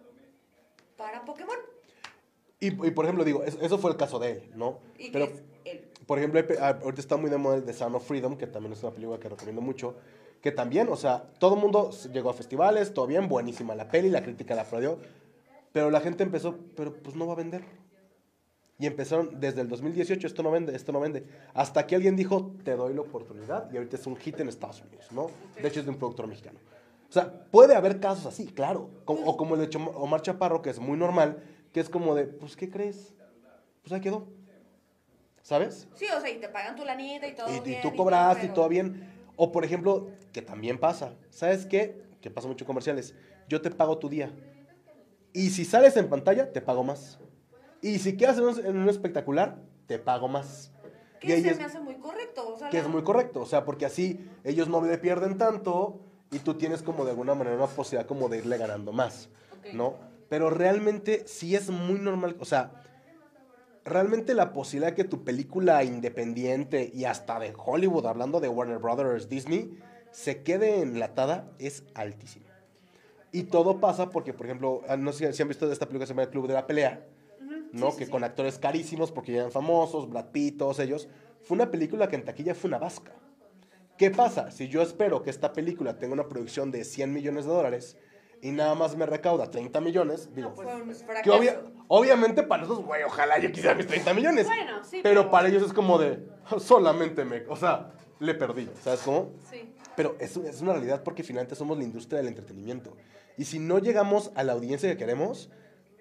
[0.98, 1.58] para Pokémon.
[2.60, 4.80] Y, y, por ejemplo, digo, es- eso fue el caso de él, ¿no?
[4.98, 5.92] Y Pero, que es él.
[6.08, 8.74] por ejemplo, ah, ahorita está muy de moda el The Sound of Freedom, que también
[8.74, 9.96] es una película que recomiendo mucho.
[10.44, 14.10] Que también, o sea, todo el mundo llegó a festivales, todo bien, buenísima la peli,
[14.10, 15.00] la crítica la aplaudió.
[15.72, 17.64] Pero la gente empezó, pero pues no va a vender.
[18.78, 21.26] Y empezaron desde el 2018, esto no vende, esto no vende.
[21.54, 24.82] Hasta que alguien dijo, te doy la oportunidad, y ahorita es un hit en Estados
[24.82, 25.30] Unidos, ¿no?
[25.62, 26.60] De hecho, es de un productor mexicano.
[27.10, 28.90] O sea, puede haber casos así, claro.
[29.06, 31.42] Como- o como el de Omar Chaparro, que es muy normal,
[31.72, 33.14] que es como de, pues, ¿qué crees?
[33.82, 34.28] Pues ahí quedó.
[35.42, 35.88] ¿Sabes?
[35.96, 37.82] Sí, o sea, y te pagan tu lanita y todo Y, y bien.
[37.82, 39.13] tú cobraste y pero- todo bien.
[39.36, 41.14] O por ejemplo, que también pasa.
[41.30, 42.02] ¿Sabes qué?
[42.22, 43.16] Que pasa mucho en comerciales.
[43.50, 44.32] Yo te pago tu día.
[45.34, 47.20] Y si sales en pantalla, te pago más.
[47.82, 49.58] Y si quedas en un, en un espectacular,
[49.88, 50.72] te pago más.
[51.20, 52.54] Que se es- me hace muy correcto.
[52.54, 55.38] O sea, que la- es muy correcto, o sea, porque así ellos no le pierden
[55.38, 56.00] tanto
[56.32, 59.30] y tú tienes como de alguna manera una posibilidad como de irle ganando más.
[59.74, 59.96] ¿no?
[60.30, 62.83] Pero realmente sí es muy normal, o sea,
[63.86, 68.80] realmente la posibilidad de que tu película independiente y hasta de Hollywood, hablando de Warner
[68.80, 69.78] Brothers, Disney,
[70.12, 72.46] se quede enlatada es altísima.
[73.32, 76.04] Y todo pasa porque, por ejemplo, ah, no sé si han visto de esta película
[76.04, 77.06] que se llama El Club de la Pelea,
[77.72, 77.96] ¿no?
[77.96, 81.10] que con actores carísimos porque ya eran famosos, Brad Pitt, todos ellos.
[81.42, 83.12] Fue una película que en taquilla fue una vasca.
[83.98, 84.52] ¿Qué pasa?
[84.52, 87.98] Si yo espero que esta película tenga una producción de 100 millones de dólares,
[88.44, 91.36] y nada más me recauda 30 millones, digo, Fue un que fracaso.
[91.40, 94.46] obvia- obviamente para nosotros, güey, ojalá yo quisiera mis 30 millones.
[94.46, 96.28] Bueno, sí, Pero pero- para ellos es como de,
[96.60, 99.32] solamente me, o sea, le perdí, ¿sabes cómo?
[99.50, 99.74] Sí.
[99.96, 102.96] Pero es, es una realidad porque finalmente somos la industria del entretenimiento.
[103.38, 105.50] Y si no llegamos a la audiencia que queremos,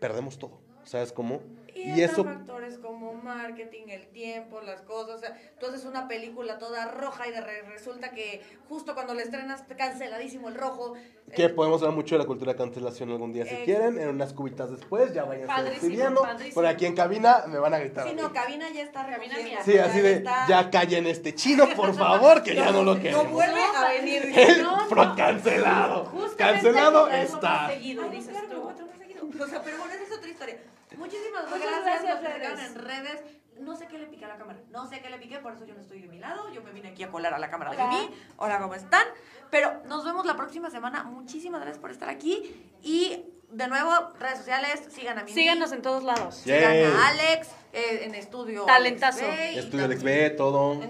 [0.00, 0.60] perdemos todo.
[0.84, 1.40] ¿Sabes cómo?
[1.74, 2.24] Y, eso...
[2.24, 3.01] factores como
[3.34, 5.16] marketing, el tiempo, las cosas.
[5.16, 9.14] O sea, tú haces una película toda roja y de re- resulta que justo cuando
[9.14, 10.94] la estrenas, canceladísimo el rojo.
[11.34, 13.98] Que Eh, podemos hablar mucho de la cultura de cancelación algún día si Eh, quieren,
[13.98, 16.22] en unas cubitas después, ya vayan padrísimo.
[16.54, 18.08] Por aquí en cabina me van a gritar.
[18.08, 19.60] Sí, no, cabina ya está Cabina mía.
[19.64, 23.00] Sí, así de, está- ya callen este chino, por favor, que ya no lo No
[23.00, 23.30] queremos.
[23.30, 24.22] vuelve a venir.
[24.34, 24.88] El No, no.
[24.88, 26.04] pro cancelado.
[26.06, 27.40] Justamente Cancelado está.
[27.50, 28.64] más seguido, Ay, no, dices claro tú.
[28.64, 29.28] más seguido.
[29.42, 30.56] O sea, pero bueno, esa es otra historia.
[30.96, 32.66] Muchísimas Muchas gracias, gracias, redes.
[32.66, 33.22] en redes.
[33.60, 34.58] No sé qué le piqué a la cámara.
[34.70, 36.52] No sé qué le piqué, por eso yo no estoy de mi lado.
[36.52, 38.10] Yo me vine aquí a colar a la cámara de mí.
[38.36, 39.06] Hola, ¿cómo están?
[39.50, 41.04] Pero nos vemos la próxima semana.
[41.04, 42.70] Muchísimas gracias por estar aquí.
[42.82, 45.32] Y de nuevo, redes sociales, sigan a mí.
[45.32, 46.36] Síganos en todos lados.
[46.36, 46.84] Sigan Yay.
[46.84, 48.64] a Alex eh, en estudio.
[48.64, 49.24] Talentazo.
[49.24, 50.80] Alex B, y Estudio Alex B, todo.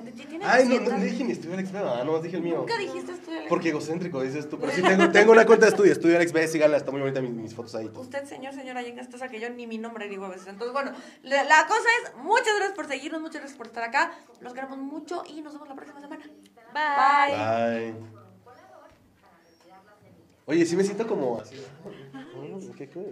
[0.44, 0.98] Ay, no, no 200.
[1.00, 2.04] le dije ni Estudio Alex B, ¿verdad?
[2.04, 2.58] no, dije el mío.
[2.58, 4.58] Nunca dijiste estudio Alex Porque egocéntrico, dices tú.
[4.60, 7.20] Pero sí tengo, tengo una cuenta de estudio, Estudio Alex B, síganla, está muy bonita
[7.20, 7.90] mis, mis fotos ahí.
[7.92, 10.46] Usted, señor, señora Yenga, está que yo ni mi nombre digo a veces.
[10.46, 10.92] Entonces, bueno,
[11.22, 14.12] la, la cosa es, muchas gracias por seguirnos, muchas gracias por estar acá.
[14.40, 16.24] Los queremos mucho y nos vemos la próxima semana.
[16.72, 17.92] Bye.
[17.94, 18.22] Bye.
[20.44, 21.56] Oye, sí me siento como así.
[22.32, 23.04] ¿Qué, qué?